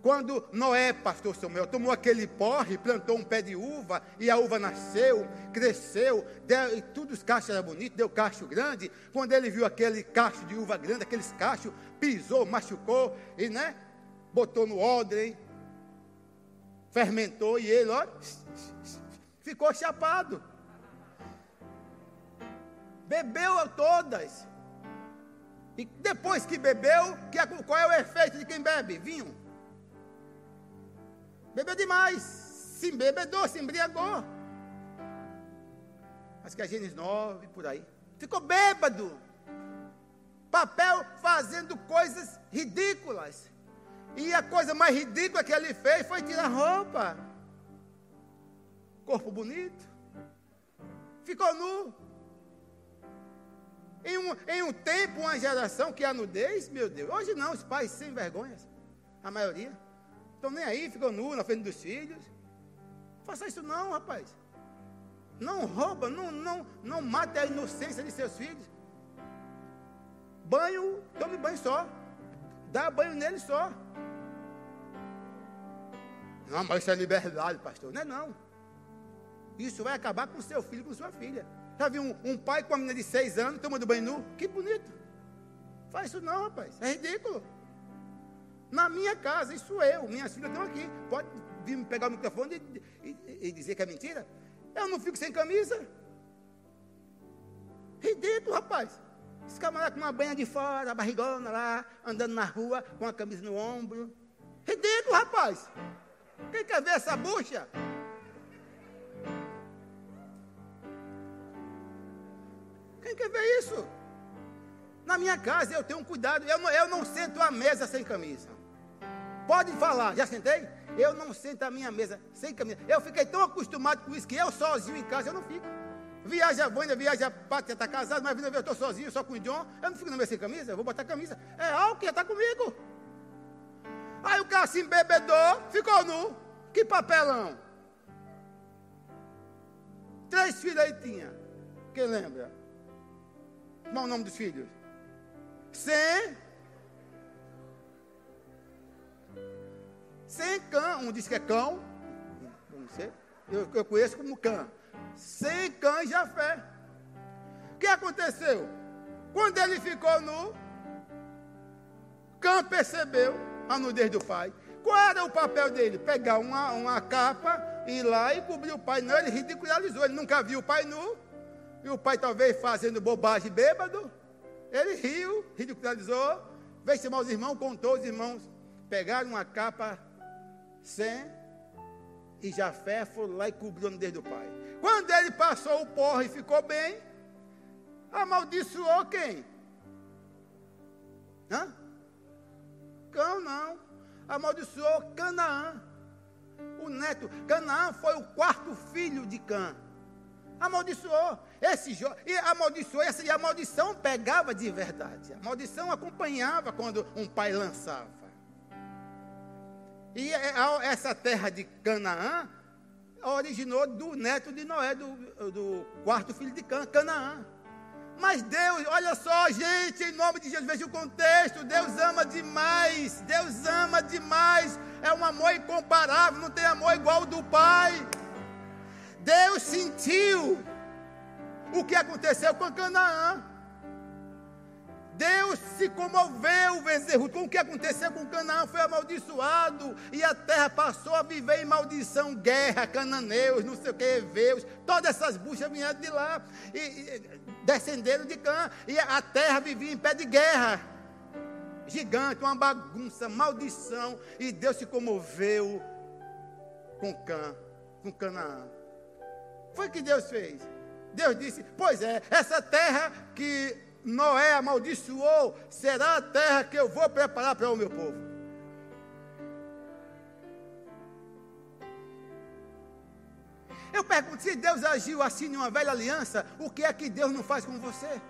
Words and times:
quando 0.00 0.48
Noé, 0.50 0.94
pastor 0.94 1.36
Samuel, 1.36 1.66
tomou 1.66 1.92
aquele 1.92 2.26
porre, 2.26 2.78
plantou 2.78 3.18
um 3.18 3.22
pé 3.22 3.42
de 3.42 3.54
uva, 3.54 4.02
e 4.18 4.30
a 4.30 4.36
uva 4.38 4.58
nasceu, 4.58 5.28
cresceu, 5.52 6.26
deu, 6.46 6.78
e 6.78 6.80
tudo 6.80 7.12
os 7.12 7.22
cachos 7.22 7.50
eram 7.50 7.62
bonitos, 7.62 7.98
deu 7.98 8.08
cacho 8.08 8.46
grande. 8.46 8.90
Quando 9.12 9.32
ele 9.32 9.50
viu 9.50 9.66
aquele 9.66 10.02
cacho 10.02 10.46
de 10.46 10.56
uva 10.56 10.78
grande, 10.78 11.02
aqueles 11.02 11.32
cachos, 11.32 11.72
pisou, 12.00 12.46
machucou, 12.46 13.14
e 13.36 13.50
né, 13.50 13.76
botou 14.32 14.66
no 14.66 14.80
odre, 14.80 15.36
fermentou, 16.90 17.58
e 17.58 17.66
ele, 17.66 17.90
ó, 17.90 18.06
ficou 19.42 19.72
chapado. 19.74 20.42
Bebeu 23.12 23.68
todas. 23.84 24.48
E 25.76 25.84
depois 26.08 26.46
que 26.46 26.56
bebeu, 26.56 27.04
qual 27.66 27.78
é 27.78 27.86
o 27.86 28.00
efeito 28.00 28.38
de 28.38 28.46
quem 28.46 28.62
bebe? 28.62 28.96
Vinho. 28.96 29.30
Bebeu 31.54 31.74
demais. 31.74 32.22
Se 32.22 32.88
embebedou, 32.90 33.46
se 33.46 33.58
embriagou. 33.62 34.24
Acho 36.42 36.56
que 36.56 36.62
é 36.62 36.66
Gênesis 36.66 36.94
9, 36.94 37.48
por 37.48 37.66
aí. 37.66 37.84
Ficou 38.18 38.40
bêbado. 38.40 39.18
Papel 40.50 41.04
fazendo 41.20 41.76
coisas 41.76 42.40
ridículas. 42.50 43.50
E 44.16 44.32
a 44.32 44.42
coisa 44.42 44.72
mais 44.74 44.96
ridícula 44.96 45.44
que 45.44 45.52
ele 45.52 45.74
fez 45.74 46.06
foi 46.06 46.22
tirar 46.22 46.48
roupa. 46.48 47.16
Corpo 49.04 49.30
bonito. 49.30 49.84
Ficou 51.24 51.54
nu. 51.54 52.01
Em 54.04 54.18
um, 54.18 54.36
em 54.48 54.62
um 54.62 54.72
tempo, 54.72 55.20
uma 55.20 55.38
geração 55.38 55.92
que 55.92 56.04
a 56.04 56.12
nudez, 56.12 56.68
meu 56.68 56.88
Deus. 56.90 57.08
Hoje 57.10 57.34
não, 57.34 57.52
os 57.52 57.62
pais 57.62 57.90
sem 57.90 58.12
vergonhas. 58.12 58.68
A 59.22 59.30
maioria. 59.30 59.72
Estão 60.34 60.50
nem 60.50 60.64
aí, 60.64 60.90
ficam 60.90 61.12
nu 61.12 61.36
na 61.36 61.44
frente 61.44 61.62
dos 61.62 61.76
filhos. 61.76 62.22
Faça 63.24 63.46
isso 63.46 63.62
não, 63.62 63.92
rapaz. 63.92 64.34
Não 65.38 65.66
rouba, 65.66 66.08
não, 66.10 66.30
não, 66.32 66.66
não 66.82 67.00
mate 67.00 67.38
a 67.38 67.46
inocência 67.46 68.02
de 68.02 68.10
seus 68.10 68.36
filhos. 68.36 68.66
Banho, 70.44 71.02
tome 71.18 71.36
banho 71.36 71.56
só. 71.56 71.86
Dá 72.72 72.90
banho 72.90 73.14
nele 73.14 73.38
só. 73.38 73.72
Não, 76.48 76.64
mas 76.64 76.82
isso 76.82 76.90
é 76.90 76.94
liberdade, 76.94 77.58
pastor. 77.60 77.92
Não 77.92 78.00
é 78.00 78.04
não. 78.04 78.34
Isso 79.58 79.84
vai 79.84 79.94
acabar 79.94 80.26
com 80.26 80.40
seu 80.40 80.62
filho, 80.62 80.84
com 80.84 80.92
sua 80.92 81.10
filha. 81.12 81.46
Já 81.82 81.88
viu 81.88 82.00
um, 82.00 82.14
um 82.22 82.38
pai 82.38 82.62
com 82.62 82.74
uma 82.74 82.78
menina 82.78 82.94
de 82.94 83.02
seis 83.02 83.36
anos 83.36 83.60
tomando 83.60 83.84
banho 83.84 84.02
nu? 84.02 84.24
Que 84.38 84.46
bonito. 84.46 84.88
Faz 85.90 86.06
isso 86.06 86.20
não, 86.20 86.44
rapaz. 86.44 86.80
É 86.80 86.92
ridículo. 86.92 87.42
Na 88.70 88.88
minha 88.88 89.16
casa, 89.16 89.52
isso 89.52 89.82
eu, 89.82 90.06
minhas 90.06 90.32
filhas 90.32 90.50
estão 90.50 90.64
aqui. 90.64 90.88
Pode 91.10 91.26
vir 91.64 91.76
me 91.76 91.84
pegar 91.84 92.06
o 92.06 92.12
microfone 92.12 92.62
e, 93.02 93.08
e, 93.26 93.48
e 93.48 93.52
dizer 93.52 93.74
que 93.74 93.82
é 93.82 93.86
mentira? 93.86 94.24
Eu 94.76 94.86
não 94.86 95.00
fico 95.00 95.18
sem 95.18 95.32
camisa. 95.32 95.84
Ridículo, 98.00 98.54
rapaz. 98.54 99.00
Esse 99.48 99.58
camarada 99.58 99.90
com 99.90 100.00
uma 100.00 100.12
banha 100.12 100.36
de 100.36 100.46
fora, 100.46 100.94
barrigona 100.94 101.50
lá, 101.50 101.84
andando 102.06 102.32
na 102.32 102.44
rua, 102.44 102.80
com 102.96 103.06
a 103.08 103.12
camisa 103.12 103.42
no 103.42 103.56
ombro. 103.56 104.14
Ridículo, 104.64 105.16
rapaz. 105.16 105.68
Quem 106.52 106.64
quer 106.64 106.80
ver 106.80 106.90
essa 106.90 107.16
bucha? 107.16 107.66
Quer 113.14 113.28
ver 113.30 113.58
isso? 113.58 113.86
Na 115.04 115.18
minha 115.18 115.36
casa 115.36 115.74
eu 115.74 115.84
tenho 115.84 116.00
um 116.00 116.04
cuidado. 116.04 116.44
Eu 116.44 116.58
não, 116.58 116.70
eu 116.70 116.88
não 116.88 117.04
sento 117.04 117.40
à 117.40 117.50
mesa 117.50 117.86
sem 117.86 118.04
camisa. 118.04 118.48
Pode 119.46 119.72
falar, 119.72 120.14
já 120.14 120.26
sentei? 120.26 120.68
Eu 120.96 121.14
não 121.14 121.32
sento 121.34 121.62
à 121.64 121.70
minha 121.70 121.90
mesa 121.90 122.20
sem 122.32 122.54
camisa. 122.54 122.78
Eu 122.88 123.00
fiquei 123.00 123.26
tão 123.26 123.42
acostumado 123.42 124.04
com 124.04 124.14
isso 124.14 124.26
que 124.26 124.36
eu 124.36 124.50
sozinho 124.52 124.96
em 124.96 125.04
casa 125.04 125.30
eu 125.30 125.34
não 125.34 125.42
fico. 125.42 125.66
Viaja 126.24 126.66
a 126.66 126.68
Vânia, 126.68 126.94
viaja 126.94 127.26
a 127.26 127.30
Pátria, 127.30 127.72
está 127.72 127.88
casado, 127.88 128.22
mas 128.22 128.40
eu 128.40 128.60
estou 128.60 128.74
sozinho, 128.74 129.10
só 129.10 129.24
com 129.24 129.32
o 129.32 129.40
John. 129.40 129.66
Eu 129.82 129.90
não 129.90 129.96
fico 129.96 130.10
na 130.10 130.16
mesa 130.16 130.28
sem 130.28 130.38
camisa, 130.38 130.72
eu 130.72 130.76
vou 130.76 130.84
botar 130.84 131.04
camisa. 131.04 131.36
É 131.58 131.72
algo 131.72 131.98
que 131.98 132.06
está 132.06 132.24
comigo. 132.24 132.74
Aí 134.22 134.40
o 134.40 134.44
cara 134.44 134.68
se 134.68 134.80
embebedou, 134.80 135.62
ficou 135.70 136.04
nu. 136.04 136.36
Que 136.72 136.84
papelão. 136.84 137.58
Três 140.30 140.60
filhos 140.60 140.78
aí 140.78 140.94
tinha. 140.94 141.34
Quem 141.92 142.06
lembra? 142.06 142.61
Qual 143.90 144.04
é 144.04 144.06
o 144.06 144.06
nome 144.06 144.24
dos 144.24 144.36
filhos? 144.36 144.68
Sem 145.72 146.36
Sem 150.26 150.60
cã, 150.70 150.96
um 150.98 151.12
diz 151.12 151.28
que 151.28 151.34
é 151.34 151.38
cão, 151.38 151.78
não 152.70 152.88
sei, 152.88 153.12
eu, 153.50 153.68
eu 153.74 153.84
conheço 153.84 154.16
como 154.16 154.34
cã. 154.36 154.66
Sem 155.14 155.70
cã 155.72 156.02
e 156.02 156.06
Jafé. 156.06 156.58
O 157.74 157.78
que 157.78 157.86
aconteceu? 157.86 158.66
Quando 159.34 159.58
ele 159.58 159.78
ficou 159.78 160.20
nu, 160.22 160.54
Cã 162.42 162.64
percebeu 162.64 163.34
a 163.68 163.78
nudez 163.78 164.10
do 164.10 164.22
pai. 164.22 164.52
Qual 164.82 164.98
era 164.98 165.24
o 165.24 165.30
papel 165.30 165.70
dele? 165.70 165.96
Pegar 165.96 166.38
uma, 166.38 166.72
uma 166.72 167.00
capa, 167.00 167.62
ir 167.86 168.02
lá 168.02 168.34
e 168.34 168.42
cobrir 168.42 168.72
o 168.72 168.78
pai. 168.78 169.00
Não, 169.00 169.16
ele 169.16 169.30
ridicularizou. 169.30 170.04
Ele 170.04 170.14
nunca 170.14 170.42
viu 170.42 170.58
o 170.58 170.62
pai 170.62 170.84
nu. 170.84 171.16
E 171.82 171.88
o 171.88 171.98
pai 171.98 172.18
talvez 172.18 172.60
fazendo 172.60 173.00
bobagem 173.00 173.50
bêbado. 173.50 174.10
Ele 174.70 174.94
riu, 174.94 175.44
ridicularizou. 175.56 176.42
Veio 176.84 177.00
chamar 177.00 177.20
os 177.20 177.30
irmãos, 177.30 177.58
contou 177.58 177.94
os 177.98 178.04
irmãos. 178.04 178.42
Pegaram 178.88 179.30
uma 179.30 179.44
capa 179.44 179.98
sem 180.82 181.24
e 182.42 182.50
Jafé 182.50 183.04
foi 183.04 183.28
lá 183.28 183.48
e 183.48 183.52
cobriu 183.52 183.88
no 183.88 183.96
dedo 183.96 184.20
do 184.20 184.28
pai. 184.28 184.48
Quando 184.80 185.10
ele 185.10 185.30
passou 185.30 185.82
o 185.82 185.86
porre 185.86 186.26
e 186.26 186.28
ficou 186.28 186.60
bem, 186.62 186.98
amaldiçoou 188.10 189.06
quem? 189.06 189.44
Hã? 191.48 191.72
Cão 193.12 193.40
não. 193.40 193.78
Amaldiçoou 194.26 195.12
Canaã. 195.14 195.80
O 196.80 196.88
neto. 196.88 197.30
Canaã 197.46 197.92
foi 197.92 198.16
o 198.16 198.24
quarto 198.34 198.74
filho 198.92 199.24
de 199.24 199.38
Cã. 199.38 199.76
Amaldiçoou. 200.58 201.38
Esse 201.62 201.94
jo... 201.94 202.12
E 202.26 202.36
amaldiçoou. 202.38 203.04
E 203.24 203.30
a 203.30 203.38
maldição 203.38 203.94
pegava 203.94 204.52
de 204.52 204.68
verdade. 204.68 205.32
A 205.32 205.44
maldição 205.44 205.92
acompanhava 205.92 206.72
quando 206.72 207.06
um 207.14 207.24
pai 207.26 207.52
lançava. 207.52 208.10
E 210.16 210.34
é, 210.34 210.54
essa 210.82 211.14
terra 211.14 211.48
de 211.50 211.62
Canaã 211.84 212.48
originou 213.22 213.86
do 213.86 214.16
neto 214.16 214.52
de 214.52 214.64
Noé, 214.64 214.94
do, 214.96 215.06
do 215.52 215.86
quarto 216.04 216.34
filho 216.34 216.50
de 216.50 216.64
Canaã. 216.64 217.46
Mas 218.18 218.42
Deus, 218.42 218.84
olha 218.88 219.14
só, 219.14 219.48
gente, 219.50 220.02
em 220.02 220.12
nome 220.12 220.40
de 220.40 220.50
Jesus, 220.50 220.66
veja 220.66 220.84
o 220.84 220.90
contexto. 220.90 221.64
Deus 221.64 221.96
ama 221.98 222.24
demais, 222.24 223.20
Deus 223.22 223.64
ama 223.66 224.02
demais. 224.02 224.78
É 225.00 225.12
um 225.14 225.24
amor 225.24 225.54
incomparável, 225.54 226.40
não 226.40 226.50
tem 226.50 226.64
amor 226.64 226.92
igual 226.94 227.20
ao 227.20 227.26
do 227.26 227.42
Pai. 227.44 227.94
Deus 229.20 229.62
sentiu 229.62 230.62
o 231.72 231.84
que 231.84 231.94
aconteceu 231.94 232.54
com 232.54 232.70
Canaã. 232.72 233.42
Deus 235.14 235.58
se 235.76 235.88
comoveu, 235.90 236.80
Bezerro, 236.82 237.28
com 237.28 237.44
o 237.44 237.48
que 237.48 237.58
aconteceu 237.58 238.10
com 238.10 238.26
Canaã, 238.26 238.66
foi 238.66 238.80
amaldiçoado, 238.80 239.94
e 240.10 240.24
a 240.24 240.34
terra 240.34 240.70
passou 240.70 241.14
a 241.14 241.22
viver 241.22 241.62
em 241.62 241.66
maldição, 241.66 242.34
guerra, 242.34 242.86
cananeus, 242.86 243.62
não 243.62 243.76
sei 243.76 243.90
o 243.90 243.94
que, 243.94 244.04
heveus, 244.04 244.66
todas 244.86 245.10
essas 245.10 245.36
buchas 245.36 245.70
vieram 245.70 246.00
de 246.00 246.08
lá, 246.08 246.42
e, 246.74 246.78
e 246.78 247.40
descenderam 247.64 248.24
de 248.24 248.36
Cã, 248.36 248.70
e 248.88 248.98
a 248.98 249.20
terra 249.20 249.60
vivia 249.60 249.92
em 249.92 249.98
pé 249.98 250.14
de 250.14 250.24
guerra, 250.24 250.80
gigante, 251.86 252.42
uma 252.42 252.56
bagunça, 252.56 253.28
maldição, 253.28 254.18
e 254.40 254.50
Deus 254.50 254.76
se 254.76 254.86
comoveu 254.86 255.82
com 256.98 257.12
Cã, 257.22 257.54
com 258.02 258.10
Canaã. 258.10 258.66
Foi 259.74 259.88
o 259.88 259.90
que 259.90 260.00
Deus 260.00 260.28
fez. 260.28 260.60
Deus 261.14 261.38
disse: 261.38 261.64
Pois 261.76 262.02
é, 262.02 262.22
essa 262.30 262.60
terra 262.60 263.12
que 263.34 263.76
Noé 264.04 264.54
amaldiçoou, 264.54 265.56
será 265.70 266.16
a 266.16 266.22
terra 266.22 266.64
que 266.64 266.76
eu 266.76 266.88
vou 266.88 267.08
preparar 267.08 267.54
para 267.54 267.70
o 267.70 267.76
meu 267.76 267.88
povo. 267.88 268.32
Eu 273.92 274.02
pergunto, 274.02 274.42
se 274.42 274.56
Deus 274.56 274.82
agiu 274.84 275.22
assim 275.22 275.46
em 275.46 275.56
uma 275.56 275.70
velha 275.70 275.90
aliança, 275.90 276.46
o 276.58 276.70
que 276.70 276.82
é 276.82 276.92
que 276.92 277.10
Deus 277.10 277.30
não 277.30 277.42
faz 277.42 277.64
com 277.64 277.78
você? 277.78 278.20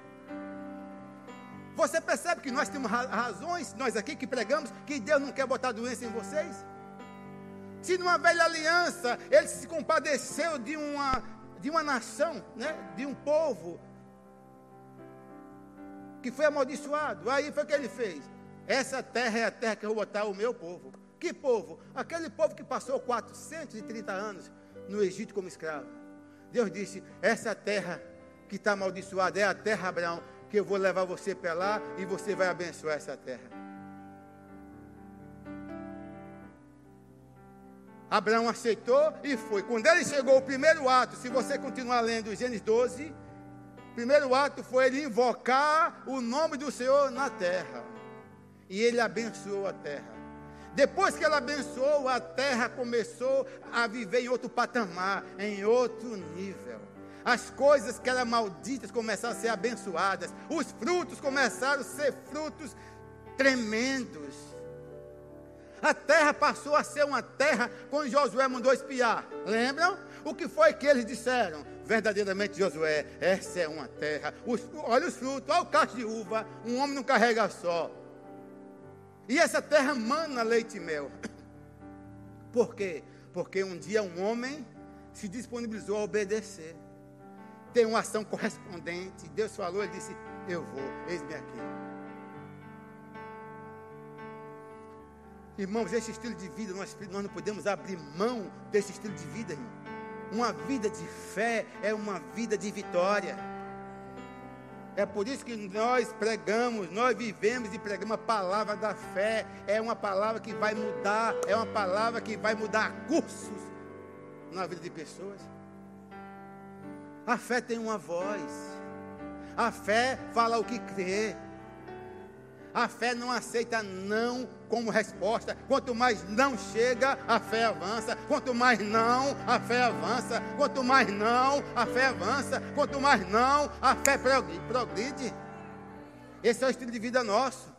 Você 1.77 2.01
percebe 2.01 2.43
que 2.43 2.51
nós 2.51 2.69
temos 2.69 2.91
razões, 2.91 3.73
nós 3.75 3.97
aqui 3.97 4.15
que 4.15 4.27
pregamos, 4.27 4.71
que 4.87 4.99
Deus 4.99 5.23
não 5.23 5.33
quer 5.33 5.47
botar 5.47 5.73
doença 5.73 6.05
em 6.05 6.11
vocês? 6.11 6.65
Se 7.81 7.97
numa 7.97 8.19
velha 8.19 8.45
aliança 8.45 9.19
ele 9.31 9.49
se 9.49 9.67
compadeceu 9.67 10.59
de 10.59 10.77
uma, 10.77 11.23
de 11.63 11.71
uma 11.71 11.83
nação, 11.83 12.45
né, 12.57 12.93
de 12.97 13.07
um 13.07 13.15
povo 13.15 13.81
que 16.21 16.31
foi 16.31 16.45
amaldiçoado, 16.45 17.31
aí 17.31 17.53
foi 17.53 17.63
o 17.63 17.67
que 17.67 17.73
ele 17.73 17.89
fez. 17.89 18.23
Essa 18.67 19.03
terra 19.03 19.39
é 19.39 19.45
a 19.45 19.51
terra 19.51 19.77
que 19.77 19.87
eu 19.87 19.91
vou 19.91 20.05
botar 20.05 20.25
o 20.25 20.35
meu 20.35 20.53
povo. 20.53 20.93
Que 21.19 21.33
povo? 21.33 21.79
Aquele 21.95 22.29
povo 22.29 22.55
que 22.55 22.65
passou 22.65 22.99
430 22.99 24.13
anos 24.13 24.51
no 24.89 25.03
Egito 25.03 25.33
como 25.33 25.47
escravo. 25.47 25.87
Deus 26.51 26.71
disse: 26.71 27.03
Essa 27.21 27.55
terra 27.55 28.03
que 28.49 28.57
está 28.57 28.73
amaldiçoada 28.73 29.39
é 29.39 29.45
a 29.45 29.55
terra, 29.55 29.89
Abraão, 29.89 30.23
que 30.51 30.59
eu 30.59 30.65
vou 30.65 30.77
levar 30.79 31.05
você 31.05 31.35
para 31.35 31.55
lá 31.55 31.81
e 31.97 32.05
você 32.05 32.35
vai 32.35 32.49
abençoar 32.49 32.97
essa 32.97 33.17
terra. 33.17 33.52
Abraão 38.13 38.47
aceitou 38.47 39.11
e 39.25 39.39
foi. 39.39 39.63
Quando 39.63 39.87
ele 39.87 40.05
chegou, 40.05 40.37
o 40.37 40.43
primeiro 40.43 40.87
ato, 40.87 41.17
se 41.17 41.31
você 41.31 41.59
continuar 41.59 42.03
lendo 42.03 42.37
Gênesis 42.37 42.61
12, 42.61 43.05
o 43.91 43.95
primeiro 43.95 44.35
ato 44.35 44.63
foi 44.63 44.85
ele 44.85 45.03
invocar 45.03 46.03
o 46.07 46.21
nome 46.21 46.59
do 46.59 46.71
Senhor 46.71 47.11
na 47.11 47.31
terra. 47.31 47.83
E 48.69 48.83
ele 48.83 49.01
abençoou 49.01 49.67
a 49.67 49.73
terra. 49.73 50.13
Depois 50.75 51.17
que 51.17 51.25
ele 51.25 51.35
abençoou, 51.35 52.07
a 52.07 52.21
terra 52.21 52.69
começou 52.69 53.47
a 53.73 53.87
viver 53.87 54.21
em 54.21 54.29
outro 54.29 54.51
patamar, 54.51 55.25
em 55.39 55.65
outro 55.65 56.15
nível. 56.37 56.81
As 57.25 57.49
coisas 57.49 57.99
que 57.99 58.11
eram 58.11 58.27
malditas 58.27 58.91
começaram 58.91 59.35
a 59.35 59.41
ser 59.41 59.49
abençoadas. 59.49 60.35
Os 60.51 60.71
frutos 60.73 61.19
começaram 61.19 61.81
a 61.81 61.85
ser 61.85 62.13
frutos 62.31 62.77
tremendos. 63.39 64.52
A 65.83 65.93
terra 65.93 66.33
passou 66.33 66.77
a 66.77 66.85
ser 66.85 67.05
uma 67.05 67.21
terra 67.21 67.69
quando 67.91 68.09
Josué 68.09 68.47
mandou 68.47 68.73
espiar. 68.73 69.27
Lembram? 69.45 69.99
O 70.25 70.33
que 70.33 70.47
foi 70.47 70.73
que 70.73 70.87
eles 70.87 71.05
disseram? 71.05 71.67
Verdadeiramente, 71.85 72.57
Josué, 72.57 73.05
essa 73.21 73.59
é 73.59 73.69
uma 73.69 73.89
terra. 73.89 74.33
Os, 74.47 74.61
olha 74.75 75.09
os 75.09 75.17
frutos, 75.17 75.53
olha 75.53 75.63
o 75.63 75.67
cacho 75.67 75.97
de 75.97 76.05
uva. 76.05 76.47
Um 76.65 76.79
homem 76.79 76.95
não 76.95 77.03
carrega 77.03 77.49
só. 77.49 77.91
E 79.29 79.39
essa 79.41 79.61
terra 79.61 79.93
mana 79.93 80.45
leite 80.45 80.77
e 80.77 80.81
mel. 80.81 81.11
Por 82.53 82.77
quê? 82.77 83.03
Porque 83.33 83.65
um 83.65 83.77
dia 83.77 84.05
um 84.05 84.23
homem 84.23 84.65
se 85.13 85.27
disponibilizou 85.27 85.97
a 85.97 86.05
obedecer. 86.05 86.77
Tem 87.73 87.87
uma 87.87 88.01
ação 88.01 88.23
correspondente. 88.25 89.29
Deus 89.31 89.57
falou, 89.57 89.83
ele 89.83 89.93
disse: 89.93 90.15
Eu 90.49 90.65
vou, 90.65 90.83
eis-me 91.09 91.35
aqui. 91.35 91.92
Irmãos, 95.63 95.93
esse 95.93 96.11
estilo 96.11 96.35
de 96.35 96.49
vida, 96.49 96.75
nós, 96.75 96.97
nós 97.13 97.23
não 97.23 97.31
podemos 97.31 97.69
abrir 97.69 97.97
mão 98.19 98.51
desse 98.73 98.91
estilo 98.91 99.15
de 99.15 99.25
vida, 99.27 99.53
irmão. 99.53 99.71
Uma 100.33 100.53
vida 100.53 100.91
de 100.91 101.05
fé 101.07 101.65
é 101.85 101.95
uma 101.95 102.19
vida 102.35 102.59
de 102.59 102.69
vitória. 102.73 103.39
É 104.97 105.07
por 105.07 105.29
isso 105.29 105.45
que 105.45 105.55
nós 105.69 106.13
pregamos, 106.15 106.91
nós 106.91 107.17
vivemos 107.17 107.73
e 107.73 107.79
pregamos 107.79 108.13
a 108.13 108.19
palavra 108.19 108.75
da 108.75 108.93
fé. 108.93 109.47
É 109.69 109.81
uma 109.81 109.95
palavra 109.95 110.41
que 110.41 110.53
vai 110.53 110.75
mudar, 110.75 111.33
é 111.47 111.55
uma 111.55 111.67
palavra 111.67 112.21
que 112.21 112.37
vai 112.37 112.57
mudar 112.57 112.91
cursos 113.07 113.63
na 114.51 114.67
vida 114.67 114.81
de 114.81 114.91
pessoas. 114.91 115.41
A 117.25 117.39
fé 117.39 117.61
tem 117.61 117.79
uma 117.79 117.97
voz. 117.97 118.51
A 119.57 119.71
fé 119.71 120.19
fala 120.35 120.59
o 120.59 120.65
que 120.65 120.81
crê. 120.81 121.37
A 122.75 122.89
fé 122.89 123.15
não 123.15 123.31
aceita 123.31 123.81
não 123.81 124.49
como 124.73 124.91
resposta. 124.91 125.55
Quanto 125.69 125.95
mais 125.95 126.27
não 126.31 126.57
chega, 126.57 127.19
a 127.29 127.39
fé 127.39 127.65
avança. 127.65 128.17
Quanto 128.27 128.55
mais 128.55 128.79
não, 128.79 129.37
a 129.47 129.61
fé 129.61 129.83
avança. 129.83 130.41
Quanto 130.57 130.83
mais 130.83 131.13
não, 131.13 131.63
a 131.77 131.85
fé 131.85 132.07
avança. 132.07 132.59
Quanto 132.75 132.99
mais 132.99 133.29
não, 133.29 133.71
a 133.83 133.95
fé 133.97 134.17
progride. 134.67 135.31
Esse 136.43 136.65
é 136.65 136.67
o 136.67 136.71
estilo 136.71 136.91
de 136.91 136.99
vida 136.99 137.23
nosso. 137.23 137.71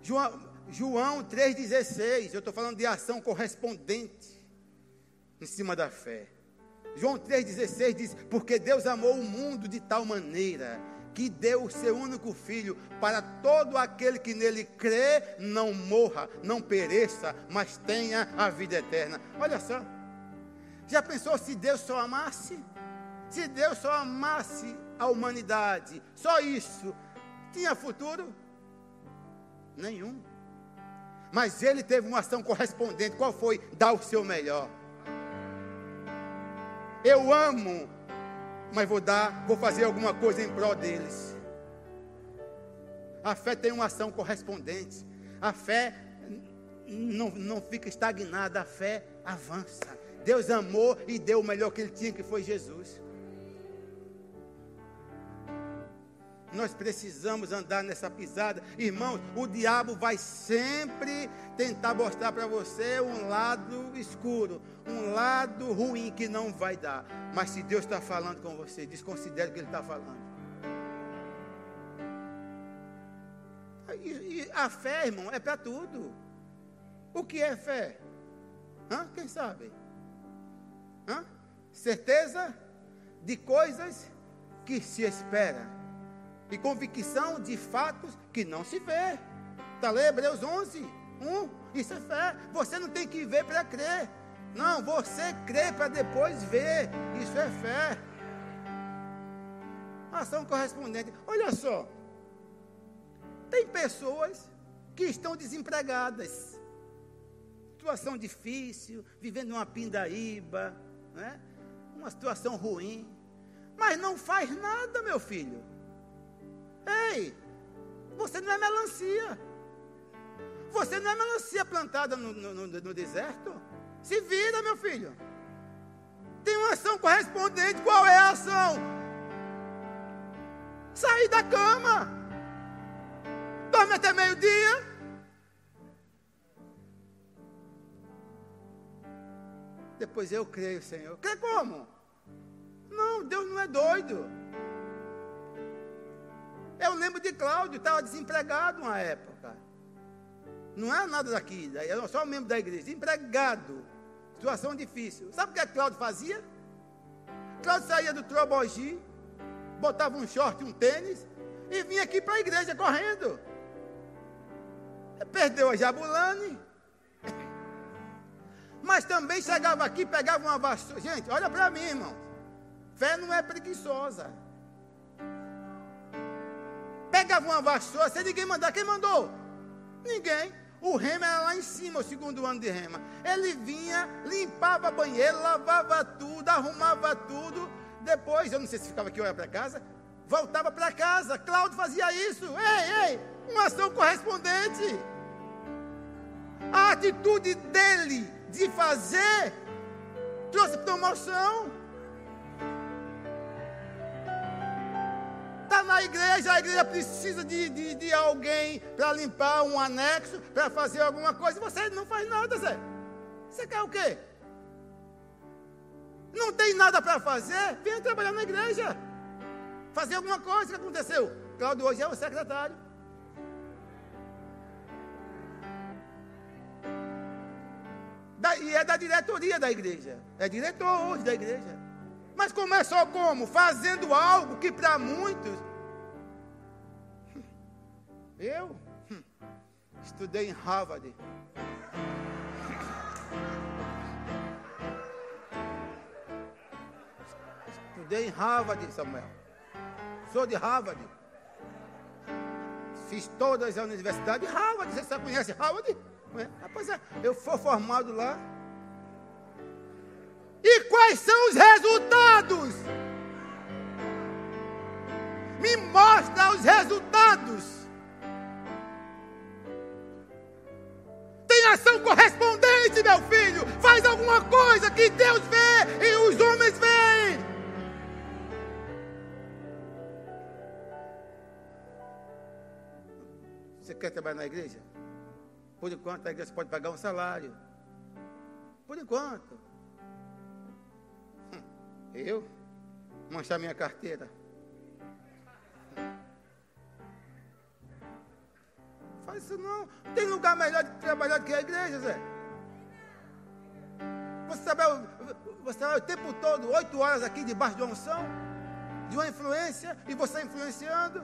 João, 0.00 0.40
João 0.70 1.22
3,16. 1.24 2.32
Eu 2.32 2.38
estou 2.38 2.54
falando 2.54 2.78
de 2.78 2.86
ação 2.86 3.20
correspondente 3.20 4.42
em 5.38 5.44
cima 5.44 5.76
da 5.76 5.90
fé. 5.90 6.26
João 6.96 7.18
3,16 7.18 7.94
diz: 7.94 8.16
Porque 8.30 8.58
Deus 8.58 8.86
amou 8.86 9.12
o 9.12 9.22
mundo 9.22 9.68
de 9.68 9.78
tal 9.78 10.06
maneira 10.06 10.80
que 11.18 11.28
deu 11.28 11.64
o 11.64 11.70
seu 11.70 11.96
único 11.96 12.32
filho 12.32 12.76
para 13.00 13.20
todo 13.20 13.76
aquele 13.76 14.20
que 14.20 14.34
nele 14.34 14.62
crê, 14.62 15.34
não 15.40 15.74
morra, 15.74 16.30
não 16.44 16.62
pereça, 16.62 17.34
mas 17.50 17.76
tenha 17.76 18.32
a 18.38 18.48
vida 18.48 18.76
eterna. 18.76 19.20
Olha 19.36 19.58
só. 19.58 19.82
Já 20.86 21.02
pensou 21.02 21.36
se 21.36 21.56
Deus 21.56 21.80
só 21.80 21.98
amasse? 21.98 22.56
Se 23.28 23.48
Deus 23.48 23.78
só 23.78 23.94
amasse 23.94 24.76
a 24.96 25.08
humanidade, 25.08 26.00
só 26.14 26.38
isso, 26.38 26.94
tinha 27.52 27.74
futuro? 27.74 28.32
Nenhum. 29.76 30.22
Mas 31.32 31.64
ele 31.64 31.82
teve 31.82 32.06
uma 32.06 32.20
ação 32.20 32.44
correspondente. 32.44 33.16
Qual 33.16 33.32
foi? 33.32 33.58
Dar 33.76 33.92
o 33.92 34.00
seu 34.00 34.22
melhor. 34.22 34.70
Eu 37.04 37.32
amo 37.32 37.88
mas 38.72 38.88
vou 38.88 39.00
dar, 39.00 39.46
vou 39.46 39.56
fazer 39.56 39.84
alguma 39.84 40.12
coisa 40.14 40.42
em 40.42 40.52
prol 40.52 40.74
deles. 40.74 41.36
A 43.24 43.34
fé 43.34 43.54
tem 43.54 43.72
uma 43.72 43.86
ação 43.86 44.10
correspondente. 44.10 45.04
A 45.40 45.52
fé 45.52 45.94
não, 46.86 47.30
não 47.30 47.60
fica 47.60 47.88
estagnada, 47.88 48.60
a 48.60 48.64
fé 48.64 49.04
avança. 49.24 49.86
Deus 50.24 50.50
amou 50.50 50.96
e 51.06 51.18
deu 51.18 51.40
o 51.40 51.44
melhor 51.44 51.70
que 51.70 51.80
ele 51.80 51.90
tinha, 51.90 52.12
que 52.12 52.22
foi 52.22 52.42
Jesus. 52.42 53.00
Nós 56.52 56.72
precisamos 56.72 57.52
andar 57.52 57.82
nessa 57.84 58.10
pisada. 58.10 58.62
Irmãos, 58.78 59.20
o 59.36 59.46
diabo 59.46 59.94
vai 59.94 60.16
sempre 60.16 61.28
tentar 61.56 61.94
mostrar 61.94 62.32
para 62.32 62.46
você 62.46 63.00
um 63.00 63.28
lado 63.28 63.96
escuro, 63.98 64.62
um 64.86 65.12
lado 65.12 65.72
ruim 65.72 66.10
que 66.10 66.26
não 66.26 66.52
vai 66.52 66.76
dar. 66.76 67.04
Mas 67.34 67.50
se 67.50 67.62
Deus 67.62 67.84
está 67.84 68.00
falando 68.00 68.40
com 68.40 68.56
você, 68.56 68.86
desconsidere 68.86 69.50
o 69.50 69.52
que 69.52 69.60
Ele 69.60 69.66
está 69.66 69.82
falando. 69.82 70.28
E, 74.02 74.08
e 74.08 74.50
a 74.54 74.70
fé, 74.70 75.06
irmão, 75.06 75.30
é 75.30 75.38
para 75.38 75.56
tudo. 75.56 76.14
O 77.12 77.24
que 77.24 77.42
é 77.42 77.56
fé? 77.56 77.98
Hã? 78.90 79.06
Quem 79.14 79.28
sabe? 79.28 79.70
Hã? 81.06 81.24
Certeza 81.72 82.54
de 83.22 83.36
coisas 83.36 84.10
que 84.64 84.80
se 84.80 85.02
espera 85.02 85.77
e 86.50 86.58
convicção 86.58 87.40
de 87.40 87.56
fatos 87.56 88.16
que 88.32 88.44
não 88.44 88.64
se 88.64 88.78
vê. 88.78 89.18
Está 89.76 89.90
lendo 89.90 90.08
Hebreus 90.08 90.42
11, 90.42 90.80
1. 91.20 91.50
Isso 91.74 91.92
é 91.94 92.00
fé. 92.00 92.36
Você 92.52 92.78
não 92.78 92.88
tem 92.88 93.06
que 93.06 93.24
ver 93.24 93.44
para 93.44 93.64
crer. 93.64 94.08
Não, 94.54 94.82
você 94.82 95.34
crê 95.46 95.72
para 95.72 95.88
depois 95.88 96.42
ver. 96.44 96.88
Isso 97.22 97.38
é 97.38 97.48
fé. 97.48 97.98
Ação 100.12 100.44
correspondente. 100.44 101.12
Olha 101.26 101.52
só. 101.52 101.88
Tem 103.50 103.66
pessoas 103.66 104.50
que 104.96 105.04
estão 105.04 105.36
desempregadas. 105.36 106.58
Situação 107.76 108.18
difícil, 108.18 109.04
vivendo 109.20 109.52
uma 109.52 109.64
pindaíba, 109.64 110.74
né? 111.14 111.40
uma 111.94 112.10
situação 112.10 112.56
ruim. 112.56 113.08
Mas 113.76 113.98
não 113.98 114.16
faz 114.18 114.50
nada, 114.56 115.02
meu 115.02 115.20
filho. 115.20 115.62
Ei, 116.88 117.36
você 118.16 118.40
não 118.40 118.52
é 118.52 118.58
melancia. 118.58 119.38
Você 120.70 121.00
não 121.00 121.10
é 121.10 121.14
melancia 121.14 121.64
plantada 121.64 122.16
no, 122.16 122.32
no, 122.32 122.66
no, 122.66 122.94
deserto. 122.94 123.54
Se 124.02 124.20
vira, 124.20 124.62
meu 124.62 124.76
filho. 124.76 125.14
Tem 126.44 126.56
uma 126.56 126.72
ação 126.72 126.98
correspondente. 126.98 127.82
Qual 127.82 128.06
é 128.06 128.16
a 128.16 128.30
ação? 128.30 128.76
Sair 130.94 131.28
da 131.28 131.42
cama. 131.42 132.08
Dorme 133.70 133.94
até 133.94 134.12
meio-dia. 134.12 134.88
Depois 139.98 140.30
eu 140.32 140.46
creio, 140.46 140.82
Senhor. 140.82 141.18
Crê 141.18 141.36
como? 141.36 141.86
Não, 142.88 143.24
Deus 143.24 143.50
não 143.50 143.60
é 143.60 143.66
doido. 143.66 144.37
Eu 146.78 146.94
lembro 146.94 147.20
de 147.20 147.32
Cláudio, 147.32 147.78
estava 147.78 148.02
desempregado 148.02 148.82
uma 148.82 148.98
época. 148.98 149.56
Não 150.76 150.94
é 150.94 151.06
nada 151.06 151.32
daqui, 151.32 151.72
era 151.76 152.06
só 152.06 152.24
membro 152.24 152.48
da 152.48 152.58
igreja, 152.58 152.84
desempregado. 152.84 153.84
Situação 154.36 154.74
difícil. 154.74 155.32
Sabe 155.32 155.50
o 155.50 155.54
que, 155.54 155.60
é 155.60 155.66
Cláudio 155.66 155.98
fazia? 155.98 156.42
Cláudio 157.62 157.88
saía 157.88 158.12
do 158.12 158.22
Trobogi, 158.22 159.00
botava 159.80 160.16
um 160.16 160.26
short, 160.26 160.62
um 160.62 160.72
tênis, 160.72 161.26
e 161.68 161.82
vinha 161.82 162.04
aqui 162.04 162.20
para 162.20 162.34
a 162.34 162.40
igreja 162.40 162.74
correndo. 162.76 163.40
Perdeu 165.32 165.70
a 165.70 165.76
Jabulane. 165.76 166.56
Mas 168.82 169.04
também 169.04 169.42
chegava 169.42 169.84
aqui, 169.84 170.06
pegava 170.06 170.44
uma 170.44 170.58
vassoura. 170.58 171.00
Gente, 171.00 171.28
olha 171.28 171.50
para 171.50 171.68
mim, 171.70 171.82
irmão. 171.82 172.16
Fé 172.94 173.16
não 173.16 173.34
é 173.34 173.42
preguiçosa. 173.42 174.32
Pegava 177.10 177.46
uma 177.46 177.62
vassoura, 177.62 178.08
sem 178.08 178.24
ninguém 178.24 178.46
mandar. 178.46 178.72
Quem 178.72 178.84
mandou? 178.84 179.30
Ninguém. 180.04 180.52
O 180.80 180.96
rema 180.96 181.26
era 181.26 181.40
lá 181.42 181.56
em 181.56 181.62
cima, 181.62 182.00
o 182.00 182.04
segundo 182.04 182.46
ano 182.46 182.60
de 182.60 182.70
rema. 182.70 183.00
Ele 183.24 183.54
vinha, 183.54 184.08
limpava 184.26 184.90
banheiro, 184.90 185.42
lavava 185.42 186.04
tudo, 186.04 186.48
arrumava 186.48 187.16
tudo. 187.16 187.68
Depois, 188.02 188.52
eu 188.52 188.60
não 188.60 188.66
sei 188.66 188.78
se 188.78 188.88
ficava 188.88 189.08
aqui 189.08 189.20
ou 189.20 189.26
ia 189.26 189.34
para 189.34 189.48
casa, 189.48 189.82
voltava 190.26 190.70
para 190.70 190.92
casa. 190.92 191.36
Cláudio 191.36 191.76
fazia 191.76 192.12
isso. 192.12 192.44
Ei, 192.44 193.10
ei, 193.10 193.20
uma 193.50 193.66
ação 193.66 193.90
correspondente. 193.90 194.98
A 196.72 196.92
atitude 196.92 197.54
dele 197.54 198.30
de 198.50 198.68
fazer 198.70 199.52
trouxe 200.52 200.78
promoção. 200.78 201.77
Na 205.98 206.04
igreja, 206.04 206.52
a 206.52 206.58
igreja 206.60 206.84
precisa 206.84 207.44
de, 207.44 207.68
de, 207.70 207.94
de 207.96 208.12
alguém 208.12 208.78
para 208.96 209.12
limpar 209.14 209.64
um 209.64 209.80
anexo, 209.80 210.40
para 210.54 210.70
fazer 210.70 211.00
alguma 211.00 211.34
coisa, 211.34 211.58
você 211.58 211.90
não 211.90 212.06
faz 212.06 212.28
nada, 212.28 212.56
Zé. 212.56 212.78
Você 213.50 213.66
quer 213.66 213.82
o 213.82 213.88
quê? 213.88 214.16
Não 216.32 216.52
tem 216.52 216.72
nada 216.74 217.02
para 217.02 217.18
fazer? 217.18 217.76
Venha 217.82 218.00
trabalhar 218.00 218.30
na 218.30 218.44
igreja. 218.44 218.96
Fazer 219.92 220.14
alguma 220.14 220.38
coisa. 220.38 220.66
O 220.66 220.74
que 220.76 220.80
aconteceu? 220.82 221.32
Cláudio 221.58 221.84
hoje 221.84 222.00
é 222.00 222.06
o 222.06 222.14
secretário. 222.14 222.76
Da, 228.38 228.56
e 228.56 228.72
é 228.72 228.84
da 228.84 228.96
diretoria 228.96 229.58
da 229.58 229.68
igreja. 229.68 230.16
É 230.38 230.48
diretor 230.48 231.08
hoje 231.08 231.24
da 231.24 231.34
igreja. 231.34 231.76
Mas 232.36 232.52
começou 232.52 233.04
como? 233.08 233.48
Fazendo 233.48 234.14
algo 234.14 234.58
que 234.58 234.70
para 234.70 234.96
muitos. 234.96 235.66
Eu 238.38 238.76
hum, 239.10 239.22
estudei 240.04 240.48
em 240.48 240.52
Harvard. 240.52 241.12
Estudei 247.88 248.26
em 248.26 248.30
Harvard, 248.30 248.92
Samuel. 248.92 249.24
Sou 250.32 250.46
de 250.46 250.54
Harvard. 250.54 251.00
Fiz 253.08 253.28
todas 253.38 253.76
as 253.76 253.84
universidades 253.84 254.48
de 254.48 254.54
Harvard. 254.54 254.92
Você 254.94 255.18
conhece 255.18 255.52
Harvard? 255.52 255.96
Rapaz, 256.60 256.88
é, 256.90 257.00
eu 257.24 257.34
fui 257.34 257.58
formado 257.58 258.12
lá. 258.12 258.38
E 260.62 260.80
quais 260.84 261.18
são 261.18 261.48
os 261.48 261.56
resultados? 261.56 262.74
Me 265.60 265.76
mostra 265.76 266.52
os 266.52 266.62
resultados. 266.62 267.77
Ação 271.72 272.00
correspondente, 272.00 273.02
meu 273.02 273.20
filho. 273.28 273.66
Faz 273.80 274.04
alguma 274.04 274.42
coisa 274.44 274.90
que 274.90 275.10
Deus 275.10 275.40
vê 275.40 276.06
e 276.06 276.16
os 276.28 276.40
homens 276.40 276.78
veem. 276.78 277.38
Você 283.82 283.94
quer 283.94 284.10
trabalhar 284.10 284.36
na 284.36 284.46
igreja? 284.46 284.78
Por 285.78 285.92
enquanto, 285.92 286.26
a 286.26 286.30
igreja 286.30 286.52
pode 286.52 286.70
pagar 286.70 286.90
um 286.90 286.96
salário. 286.96 287.54
Por 288.86 288.96
enquanto. 288.98 289.58
Hum, 291.52 291.62
eu? 292.14 292.48
Manchar 293.30 293.58
minha 293.58 293.74
carteira. 293.74 294.30
Isso 299.38 299.56
não. 299.56 299.88
Tem 300.14 300.26
lugar 300.26 300.56
melhor 300.56 300.82
de 300.82 300.90
trabalhar 301.06 301.38
do 301.38 301.44
que 301.44 301.54
a 301.54 301.60
igreja, 301.60 302.00
Zé. 302.00 302.18
Você 304.48 304.62
trabalha, 304.62 305.06
você 305.62 305.78
trabalha 305.78 305.98
o 305.98 306.06
tempo 306.12 306.32
todo, 306.34 306.70
oito 306.72 306.98
horas 306.98 307.22
aqui 307.22 307.44
debaixo 307.44 307.76
de 307.76 307.82
uma 307.82 307.92
unção, 307.92 308.22
de 309.08 309.16
uma 309.16 309.28
influência, 309.28 309.96
e 310.08 310.14
você 310.14 310.42
influenciando. 310.42 311.22